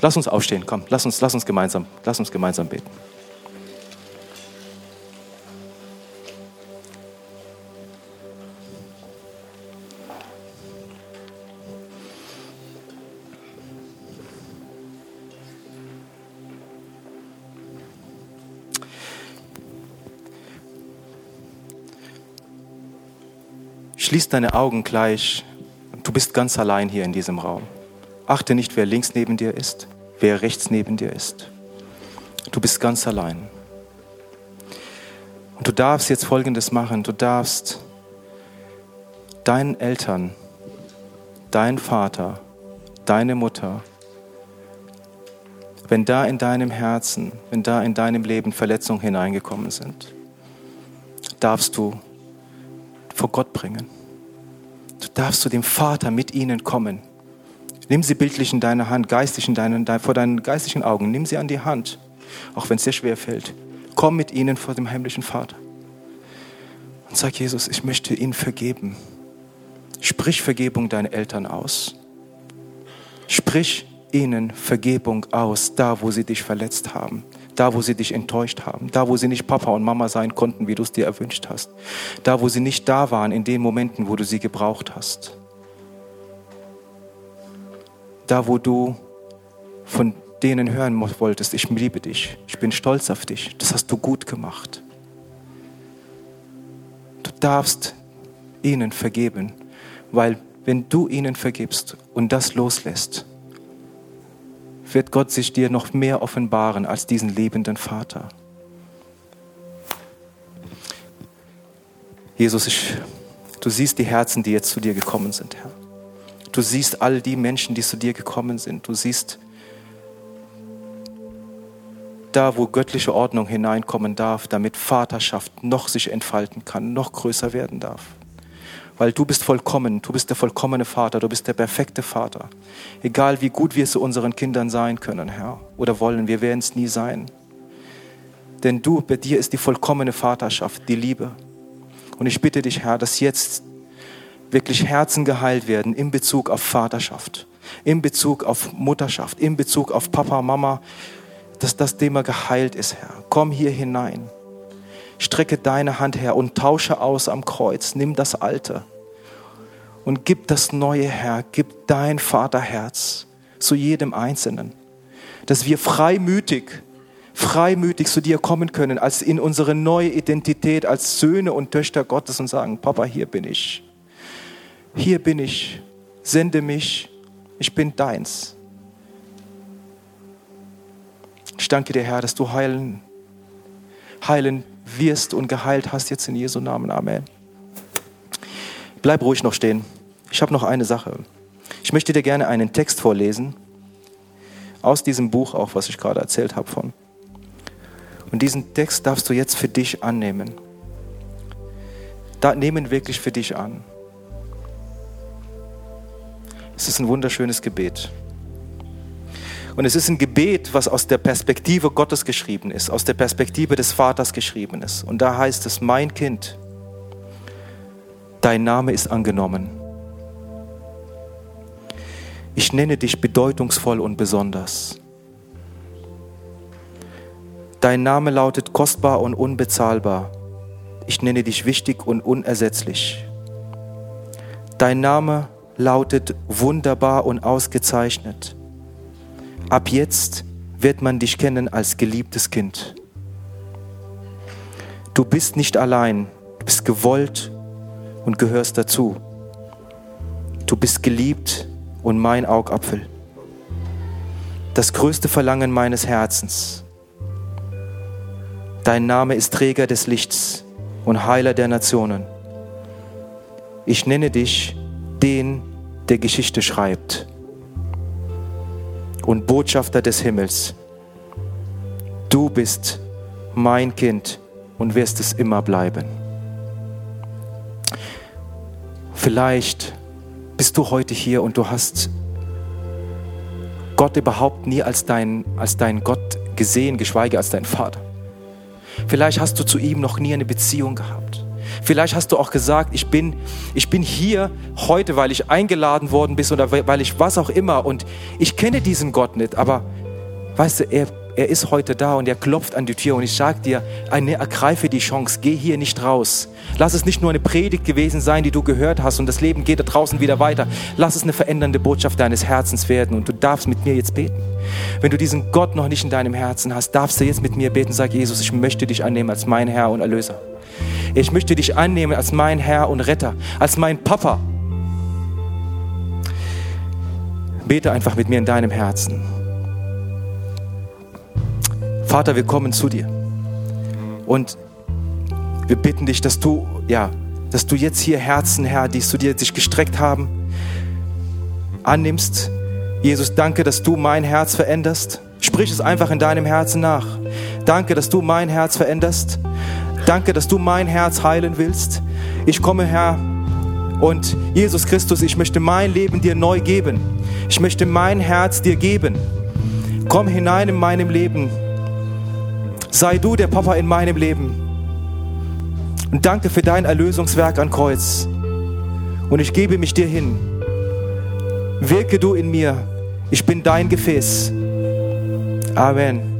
Lass 0.00 0.16
uns 0.16 0.28
aufstehen, 0.28 0.64
komm, 0.66 0.84
lass 0.88 1.04
uns, 1.06 1.20
lass 1.20 1.34
uns 1.34 1.46
gemeinsam, 1.46 1.86
lass 2.04 2.18
uns 2.18 2.30
gemeinsam 2.30 2.68
beten. 2.68 2.90
Schließ 23.96 24.28
deine 24.28 24.54
Augen 24.54 24.84
gleich. 24.84 25.44
Du 26.04 26.12
bist 26.12 26.32
ganz 26.32 26.60
allein 26.60 26.88
hier 26.88 27.02
in 27.02 27.12
diesem 27.12 27.40
Raum. 27.40 27.62
Achte 28.26 28.54
nicht, 28.54 28.76
wer 28.76 28.86
links 28.86 29.14
neben 29.14 29.36
dir 29.36 29.54
ist, 29.54 29.88
wer 30.20 30.42
rechts 30.42 30.70
neben 30.70 30.96
dir 30.96 31.12
ist. 31.12 31.48
Du 32.50 32.60
bist 32.60 32.80
ganz 32.80 33.06
allein. 33.06 33.48
Und 35.56 35.68
du 35.68 35.72
darfst 35.72 36.10
jetzt 36.10 36.24
Folgendes 36.24 36.72
machen. 36.72 37.02
Du 37.02 37.12
darfst 37.12 37.80
deinen 39.44 39.78
Eltern, 39.78 40.32
dein 41.50 41.78
Vater, 41.78 42.40
deine 43.04 43.34
Mutter, 43.34 43.82
wenn 45.88 46.04
da 46.04 46.24
in 46.24 46.38
deinem 46.38 46.70
Herzen, 46.70 47.32
wenn 47.50 47.62
da 47.62 47.82
in 47.82 47.94
deinem 47.94 48.24
Leben 48.24 48.52
Verletzungen 48.52 49.00
hineingekommen 49.00 49.70
sind, 49.70 50.12
darfst 51.38 51.76
du 51.76 51.98
vor 53.14 53.28
Gott 53.28 53.52
bringen. 53.52 53.88
Du 55.00 55.06
darfst 55.14 55.42
zu 55.42 55.48
dem 55.48 55.62
Vater 55.62 56.10
mit 56.10 56.34
ihnen 56.34 56.64
kommen. 56.64 57.02
Nimm 57.88 58.02
sie 58.02 58.14
bildlich 58.14 58.52
in 58.52 58.60
deine 58.60 58.90
Hand, 58.90 59.08
geistig 59.08 59.48
in 59.48 59.54
deinen, 59.54 59.86
vor 60.00 60.14
deinen 60.14 60.42
geistlichen 60.42 60.82
Augen. 60.82 61.10
Nimm 61.10 61.24
sie 61.24 61.36
an 61.36 61.48
die 61.48 61.60
Hand, 61.60 61.98
auch 62.54 62.68
wenn 62.68 62.76
es 62.76 62.84
dir 62.84 62.92
schwer 62.92 63.16
fällt. 63.16 63.54
Komm 63.94 64.16
mit 64.16 64.32
ihnen 64.32 64.56
vor 64.56 64.74
dem 64.74 64.88
himmlischen 64.88 65.22
Vater. 65.22 65.56
Und 67.08 67.16
sag 67.16 67.38
Jesus, 67.38 67.68
ich 67.68 67.84
möchte 67.84 68.14
ihnen 68.14 68.32
vergeben. 68.32 68.96
Sprich 70.00 70.42
Vergebung 70.42 70.88
deinen 70.88 71.12
Eltern 71.12 71.46
aus. 71.46 71.94
Sprich 73.28 73.86
ihnen 74.12 74.50
Vergebung 74.50 75.26
aus, 75.32 75.74
da 75.74 76.00
wo 76.00 76.10
sie 76.10 76.24
dich 76.24 76.42
verletzt 76.42 76.94
haben, 76.94 77.24
da 77.54 77.72
wo 77.72 77.82
sie 77.82 77.94
dich 77.94 78.12
enttäuscht 78.12 78.62
haben, 78.66 78.88
da 78.90 79.08
wo 79.08 79.16
sie 79.16 79.28
nicht 79.28 79.46
Papa 79.46 79.70
und 79.70 79.82
Mama 79.82 80.08
sein 80.08 80.34
konnten, 80.34 80.66
wie 80.66 80.74
du 80.74 80.82
es 80.82 80.92
dir 80.92 81.06
erwünscht 81.06 81.48
hast, 81.48 81.70
da 82.22 82.40
wo 82.40 82.48
sie 82.48 82.60
nicht 82.60 82.88
da 82.88 83.10
waren 83.10 83.32
in 83.32 83.44
den 83.44 83.60
Momenten, 83.60 84.08
wo 84.08 84.16
du 84.16 84.24
sie 84.24 84.38
gebraucht 84.38 84.94
hast 84.94 85.36
da 88.26 88.46
wo 88.46 88.58
du 88.58 88.96
von 89.84 90.14
denen 90.42 90.70
hören 90.72 91.00
wolltest, 91.18 91.54
ich 91.54 91.68
liebe 91.70 92.00
dich, 92.00 92.36
ich 92.46 92.58
bin 92.58 92.72
stolz 92.72 93.10
auf 93.10 93.24
dich, 93.24 93.56
das 93.56 93.72
hast 93.72 93.90
du 93.90 93.96
gut 93.96 94.26
gemacht. 94.26 94.82
Du 97.22 97.30
darfst 97.40 97.94
ihnen 98.62 98.92
vergeben, 98.92 99.52
weil 100.12 100.38
wenn 100.64 100.88
du 100.88 101.08
ihnen 101.08 101.36
vergibst 101.36 101.96
und 102.14 102.32
das 102.32 102.54
loslässt, 102.54 103.24
wird 104.92 105.10
Gott 105.10 105.30
sich 105.30 105.52
dir 105.52 105.70
noch 105.70 105.92
mehr 105.92 106.22
offenbaren 106.22 106.86
als 106.86 107.06
diesen 107.06 107.34
lebenden 107.34 107.76
Vater. 107.76 108.28
Jesus, 112.36 112.66
ich, 112.66 112.94
du 113.60 113.70
siehst 113.70 113.98
die 113.98 114.04
Herzen, 114.04 114.42
die 114.42 114.52
jetzt 114.52 114.70
zu 114.70 114.80
dir 114.80 114.94
gekommen 114.94 115.32
sind, 115.32 115.56
Herr. 115.56 115.85
Du 116.56 116.62
siehst 116.62 117.02
all 117.02 117.20
die 117.20 117.36
Menschen, 117.36 117.74
die 117.74 117.82
zu 117.82 117.98
dir 117.98 118.14
gekommen 118.14 118.56
sind. 118.56 118.88
Du 118.88 118.94
siehst 118.94 119.38
da, 122.32 122.56
wo 122.56 122.66
göttliche 122.66 123.14
Ordnung 123.14 123.46
hineinkommen 123.46 124.14
darf, 124.14 124.48
damit 124.48 124.74
Vaterschaft 124.74 125.62
noch 125.62 125.88
sich 125.88 126.10
entfalten 126.10 126.64
kann, 126.64 126.94
noch 126.94 127.12
größer 127.12 127.52
werden 127.52 127.78
darf. 127.78 128.00
weil 128.96 129.12
du 129.12 129.26
bist 129.26 129.44
vollkommen, 129.44 130.00
du 130.00 130.12
bist 130.12 130.30
der 130.30 130.36
vollkommene 130.36 130.86
Vater, 130.86 131.20
du 131.20 131.28
bist 131.28 131.46
der 131.46 131.52
perfekte 131.52 132.00
Vater. 132.00 132.48
Egal 133.02 133.42
wie 133.42 133.50
gut 133.50 133.76
wir 133.76 133.84
zu 133.84 134.00
unseren 134.00 134.34
Kindern 134.34 134.70
sein 134.70 134.98
können, 134.98 135.28
Herr, 135.28 135.60
oder 135.76 136.00
wollen, 136.00 136.26
wir 136.26 136.40
werden 136.40 136.60
es 136.60 136.74
nie 136.74 136.86
sein. 136.86 137.26
Denn 138.62 138.80
du, 138.80 139.02
bei 139.02 139.18
dir 139.18 139.38
ist 139.38 139.52
die 139.52 139.58
vollkommene 139.58 140.12
Vaterschaft, 140.12 140.88
die 140.88 140.96
Liebe. 140.96 141.32
Und 142.18 142.24
ich 142.24 142.40
bitte 142.40 142.62
dich, 142.62 142.80
Herr, 142.82 142.96
dass 142.96 143.20
jetzt 143.20 143.62
wirklich 144.50 144.86
Herzen 144.86 145.24
geheilt 145.24 145.68
werden 145.68 145.94
in 145.94 146.10
Bezug 146.10 146.50
auf 146.50 146.62
Vaterschaft, 146.62 147.46
in 147.84 148.02
Bezug 148.02 148.44
auf 148.44 148.72
Mutterschaft, 148.72 149.40
in 149.40 149.56
Bezug 149.56 149.92
auf 149.92 150.10
Papa, 150.10 150.42
Mama, 150.42 150.80
dass 151.58 151.76
das 151.76 151.96
Thema 151.96 152.22
geheilt 152.22 152.74
ist, 152.74 152.94
Herr. 152.94 153.24
Komm 153.28 153.50
hier 153.50 153.70
hinein. 153.70 154.28
Strecke 155.18 155.56
deine 155.56 155.98
Hand 155.98 156.20
her 156.20 156.36
und 156.36 156.54
tausche 156.54 157.00
aus 157.00 157.28
am 157.28 157.44
Kreuz. 157.44 157.94
Nimm 157.94 158.14
das 158.14 158.34
Alte 158.34 158.84
und 160.04 160.24
gib 160.24 160.46
das 160.46 160.72
Neue, 160.72 161.08
Herr. 161.08 161.44
Gib 161.52 161.86
dein 161.86 162.18
Vaterherz 162.18 163.26
zu 163.58 163.74
jedem 163.74 164.12
Einzelnen. 164.12 164.74
Dass 165.46 165.64
wir 165.64 165.78
freimütig, 165.78 166.82
freimütig 167.32 168.08
zu 168.08 168.20
dir 168.20 168.38
kommen 168.38 168.72
können, 168.72 168.98
als 168.98 169.22
in 169.22 169.40
unsere 169.40 169.74
neue 169.74 170.08
Identität 170.08 170.86
als 170.86 171.18
Söhne 171.18 171.52
und 171.52 171.70
Töchter 171.70 172.04
Gottes 172.04 172.40
und 172.40 172.48
sagen, 172.48 172.78
Papa, 172.78 173.04
hier 173.04 173.26
bin 173.26 173.44
ich. 173.44 173.85
Hier 174.96 175.18
bin 175.18 175.38
ich. 175.38 175.80
Sende 176.22 176.62
mich. 176.62 177.10
Ich 177.58 177.74
bin 177.74 177.94
deins. 177.94 178.56
Ich 181.58 181.68
danke 181.68 181.92
dir, 181.92 182.02
Herr, 182.02 182.20
dass 182.20 182.34
du 182.34 182.50
heilen, 182.50 183.02
heilen 184.26 184.64
wirst 184.84 185.34
und 185.34 185.48
geheilt 185.48 185.92
hast 185.92 186.10
jetzt 186.10 186.26
in 186.28 186.36
Jesu 186.36 186.60
Namen. 186.60 186.90
Amen. 186.90 187.24
Bleib 189.02 189.22
ruhig 189.22 189.42
noch 189.42 189.52
stehen. 189.52 189.84
Ich 190.30 190.42
habe 190.42 190.52
noch 190.52 190.62
eine 190.62 190.84
Sache. 190.84 191.18
Ich 191.82 191.92
möchte 191.92 192.12
dir 192.12 192.22
gerne 192.22 192.48
einen 192.48 192.72
Text 192.72 193.00
vorlesen 193.00 193.54
aus 194.82 195.02
diesem 195.02 195.30
Buch 195.30 195.54
auch, 195.54 195.74
was 195.74 195.88
ich 195.88 195.98
gerade 195.98 196.20
erzählt 196.20 196.56
habe 196.56 196.70
von. 196.70 196.92
Und 198.32 198.42
diesen 198.42 198.74
Text 198.74 199.06
darfst 199.06 199.28
du 199.28 199.32
jetzt 199.34 199.56
für 199.56 199.68
dich 199.68 200.02
annehmen. 200.02 200.52
Da 202.40 202.54
nehmen 202.54 202.90
wirklich 202.90 203.20
für 203.20 203.32
dich 203.32 203.56
an. 203.56 203.84
Es 206.76 206.88
ist 206.88 207.00
ein 207.00 207.08
wunderschönes 207.08 207.62
Gebet. 207.62 208.10
Und 209.76 209.84
es 209.84 209.94
ist 209.94 210.08
ein 210.08 210.18
Gebet, 210.18 210.72
was 210.72 210.88
aus 210.88 211.06
der 211.06 211.18
Perspektive 211.18 211.90
Gottes 211.90 212.24
geschrieben 212.24 212.70
ist, 212.70 212.90
aus 212.90 213.04
der 213.04 213.14
Perspektive 213.14 213.76
des 213.76 213.92
Vaters 213.92 214.32
geschrieben 214.32 214.82
ist. 214.82 215.02
Und 215.02 215.18
da 215.18 215.36
heißt 215.36 215.66
es, 215.66 215.80
mein 215.80 216.12
Kind, 216.14 216.58
dein 218.40 218.64
Name 218.64 218.92
ist 218.92 219.08
angenommen. 219.08 219.70
Ich 222.54 222.72
nenne 222.72 222.96
dich 222.96 223.20
bedeutungsvoll 223.20 224.00
und 224.00 224.16
besonders. 224.16 224.98
Dein 227.80 228.02
Name 228.02 228.30
lautet 228.30 228.72
kostbar 228.72 229.20
und 229.20 229.34
unbezahlbar. 229.34 230.32
Ich 231.06 231.20
nenne 231.20 231.44
dich 231.44 231.66
wichtig 231.66 232.06
und 232.06 232.22
unersetzlich. 232.22 233.24
Dein 234.78 235.00
Name 235.00 235.48
lautet 235.76 236.34
wunderbar 236.48 237.26
und 237.26 237.40
ausgezeichnet. 237.40 238.56
Ab 239.68 239.88
jetzt 239.88 240.44
wird 240.78 241.02
man 241.02 241.18
dich 241.18 241.38
kennen 241.38 241.68
als 241.68 241.96
geliebtes 241.96 242.50
Kind. 242.50 242.94
Du 245.14 245.24
bist 245.24 245.56
nicht 245.56 245.76
allein, 245.76 246.26
du 246.58 246.64
bist 246.64 246.84
gewollt 246.84 247.50
und 248.24 248.38
gehörst 248.38 248.78
dazu. 248.78 249.16
Du 250.66 250.76
bist 250.76 251.02
geliebt 251.02 251.68
und 252.02 252.18
mein 252.18 252.44
Augapfel. 252.44 253.08
Das 254.74 254.92
größte 254.92 255.28
Verlangen 255.28 255.70
meines 255.70 256.06
Herzens. 256.06 256.84
Dein 258.84 259.06
Name 259.06 259.34
ist 259.34 259.52
Träger 259.54 259.86
des 259.86 260.06
Lichts 260.06 260.64
und 261.04 261.26
Heiler 261.26 261.54
der 261.54 261.68
Nationen. 261.68 262.24
Ich 263.86 264.06
nenne 264.06 264.30
dich 264.30 264.76
den, 265.22 265.62
der 266.08 266.18
Geschichte 266.18 266.62
schreibt 266.62 267.26
und 269.24 269.46
Botschafter 269.46 270.02
des 270.02 270.20
Himmels. 270.20 270.74
Du 272.28 272.48
bist 272.48 273.00
mein 273.54 273.94
Kind 273.96 274.38
und 274.78 274.94
wirst 274.94 275.20
es 275.20 275.32
immer 275.32 275.62
bleiben. 275.62 276.04
Vielleicht 279.14 279.94
bist 280.56 280.76
du 280.76 280.90
heute 280.90 281.14
hier 281.14 281.42
und 281.42 281.56
du 281.56 281.68
hast 281.68 282.10
Gott 283.96 284.16
überhaupt 284.16 284.66
nie 284.66 284.82
als 284.82 285.04
dein, 285.04 285.44
als 285.56 285.76
dein 285.76 286.04
Gott 286.04 286.38
gesehen, 286.54 286.98
geschweige 286.98 287.38
als 287.38 287.50
dein 287.50 287.64
Vater. 287.64 288.00
Vielleicht 289.06 289.40
hast 289.40 289.58
du 289.58 289.64
zu 289.64 289.78
ihm 289.78 290.00
noch 290.00 290.18
nie 290.18 290.34
eine 290.34 290.44
Beziehung 290.44 290.94
gehabt. 290.94 291.45
Vielleicht 291.86 292.16
hast 292.16 292.32
du 292.32 292.36
auch 292.36 292.50
gesagt, 292.50 292.90
ich 292.92 293.06
bin, 293.06 293.36
ich 293.72 293.88
bin 293.88 294.02
hier 294.02 294.50
heute, 294.76 295.14
weil 295.14 295.30
ich 295.30 295.50
eingeladen 295.50 296.10
worden 296.10 296.34
bin 296.34 296.44
oder 296.50 296.72
weil 296.72 297.00
ich 297.00 297.20
was 297.20 297.38
auch 297.38 297.48
immer 297.48 297.86
und 297.86 298.04
ich 298.40 298.56
kenne 298.56 298.80
diesen 298.80 299.12
Gott 299.12 299.36
nicht, 299.36 299.54
aber 299.54 299.84
weißt 300.56 300.80
du, 300.80 300.84
er, 300.90 301.06
er 301.36 301.48
ist 301.48 301.70
heute 301.70 301.94
da 301.94 302.16
und 302.16 302.26
er 302.26 302.34
klopft 302.34 302.74
an 302.74 302.86
die 302.86 302.96
Tür 302.96 303.14
und 303.14 303.22
ich 303.22 303.36
sage 303.36 303.60
dir, 303.60 303.84
eine, 304.10 304.32
ergreife 304.32 304.88
die 304.88 304.98
Chance, 304.98 305.38
geh 305.40 305.54
hier 305.54 305.78
nicht 305.78 306.02
raus. 306.02 306.48
Lass 306.76 306.92
es 306.92 307.04
nicht 307.04 307.22
nur 307.22 307.30
eine 307.30 307.38
Predigt 307.38 307.84
gewesen 307.84 308.20
sein, 308.20 308.42
die 308.42 308.50
du 308.50 308.64
gehört 308.64 309.00
hast 309.00 309.20
und 309.20 309.26
das 309.26 309.40
Leben 309.40 309.62
geht 309.62 309.78
da 309.78 309.84
draußen 309.84 310.18
wieder 310.18 310.40
weiter. 310.40 310.66
Lass 310.96 311.14
es 311.14 311.22
eine 311.22 311.32
verändernde 311.32 311.78
Botschaft 311.78 312.18
deines 312.18 312.44
Herzens 312.44 312.88
werden 312.88 313.16
und 313.16 313.28
du 313.28 313.32
darfst 313.32 313.68
mit 313.68 313.84
mir 313.84 313.94
jetzt 313.94 314.12
beten. 314.12 314.42
Wenn 315.00 315.12
du 315.12 315.18
diesen 315.18 315.52
Gott 315.52 315.76
noch 315.76 315.86
nicht 315.86 316.02
in 316.02 316.10
deinem 316.10 316.34
Herzen 316.34 316.74
hast, 316.74 316.90
darfst 316.96 317.20
du 317.20 317.24
jetzt 317.24 317.42
mit 317.42 317.54
mir 317.54 317.70
beten. 317.70 317.92
Sag 317.92 318.12
Jesus, 318.12 318.40
ich 318.40 318.50
möchte 318.50 318.88
dich 318.88 319.04
annehmen 319.04 319.30
als 319.30 319.46
mein 319.46 319.68
Herr 319.68 319.90
und 319.90 320.00
Erlöser. 320.00 320.34
Ich 321.14 321.32
möchte 321.32 321.54
dich 321.54 321.76
annehmen 321.76 322.14
als 322.14 322.32
mein 322.32 322.58
Herr 322.58 322.88
und 322.88 323.00
Retter, 323.00 323.34
als 323.58 323.76
mein 323.76 323.98
Papa. 323.98 324.38
Bete 327.66 327.90
einfach 327.90 328.16
mit 328.16 328.28
mir 328.28 328.38
in 328.38 328.44
deinem 328.44 328.70
Herzen. 328.70 329.22
Vater, 332.06 332.36
wir 332.36 332.44
kommen 332.44 332.72
zu 332.72 332.88
dir. 332.88 333.08
Und 334.26 334.56
wir 335.66 335.76
bitten 335.76 336.06
dich, 336.06 336.20
dass 336.20 336.38
du, 336.38 336.66
ja, 336.86 337.10
dass 337.50 337.66
du 337.66 337.74
jetzt 337.74 337.98
hier 337.98 338.18
Herzen, 338.18 338.64
Herr, 338.64 338.88
die 338.88 339.00
zu 339.00 339.18
dir 339.18 339.36
sich 339.36 339.52
gestreckt 339.52 339.98
haben, 339.98 340.28
annimmst. 341.82 342.50
Jesus, 343.02 343.34
danke, 343.34 343.64
dass 343.64 343.82
du 343.82 343.96
mein 343.96 344.24
Herz 344.24 344.54
veränderst. 344.54 345.20
Sprich 345.40 345.70
es 345.70 345.80
einfach 345.80 346.10
in 346.10 346.18
deinem 346.18 346.46
Herzen 346.46 346.80
nach. 346.80 347.06
Danke, 347.64 347.94
dass 347.94 348.08
du 348.08 348.22
mein 348.22 348.48
Herz 348.48 348.76
veränderst. 348.76 349.38
Danke, 350.06 350.32
dass 350.32 350.46
du 350.46 350.58
mein 350.58 350.86
Herz 350.86 351.22
heilen 351.24 351.58
willst. 351.58 352.00
Ich 352.46 352.62
komme, 352.62 352.86
Herr, 352.86 353.18
und 354.00 354.36
Jesus 354.54 354.86
Christus, 354.86 355.20
ich 355.20 355.36
möchte 355.36 355.58
mein 355.58 355.92
Leben 355.92 356.20
dir 356.20 356.34
neu 356.34 356.60
geben. 356.60 357.00
Ich 357.48 357.60
möchte 357.60 357.86
mein 357.86 358.20
Herz 358.20 358.62
dir 358.62 358.76
geben. 358.76 359.16
Komm 360.08 360.28
hinein 360.28 360.68
in 360.68 360.76
meinem 360.76 361.10
Leben. 361.10 361.50
Sei 362.90 363.18
du 363.18 363.36
der 363.36 363.48
Papa 363.48 363.74
in 363.74 363.86
meinem 363.86 364.16
Leben. 364.16 364.54
Und 366.12 366.24
danke 366.24 366.50
für 366.50 366.62
dein 366.62 366.84
Erlösungswerk 366.84 367.58
an 367.58 367.70
Kreuz. 367.70 368.28
Und 369.28 369.40
ich 369.40 369.52
gebe 369.52 369.76
mich 369.76 369.92
dir 369.92 370.06
hin. 370.06 370.38
Wirke 371.80 372.20
du 372.20 372.34
in 372.34 372.50
mir. 372.50 372.76
Ich 373.30 373.44
bin 373.44 373.62
dein 373.62 373.88
Gefäß. 373.88 374.52
Amen. 375.74 376.35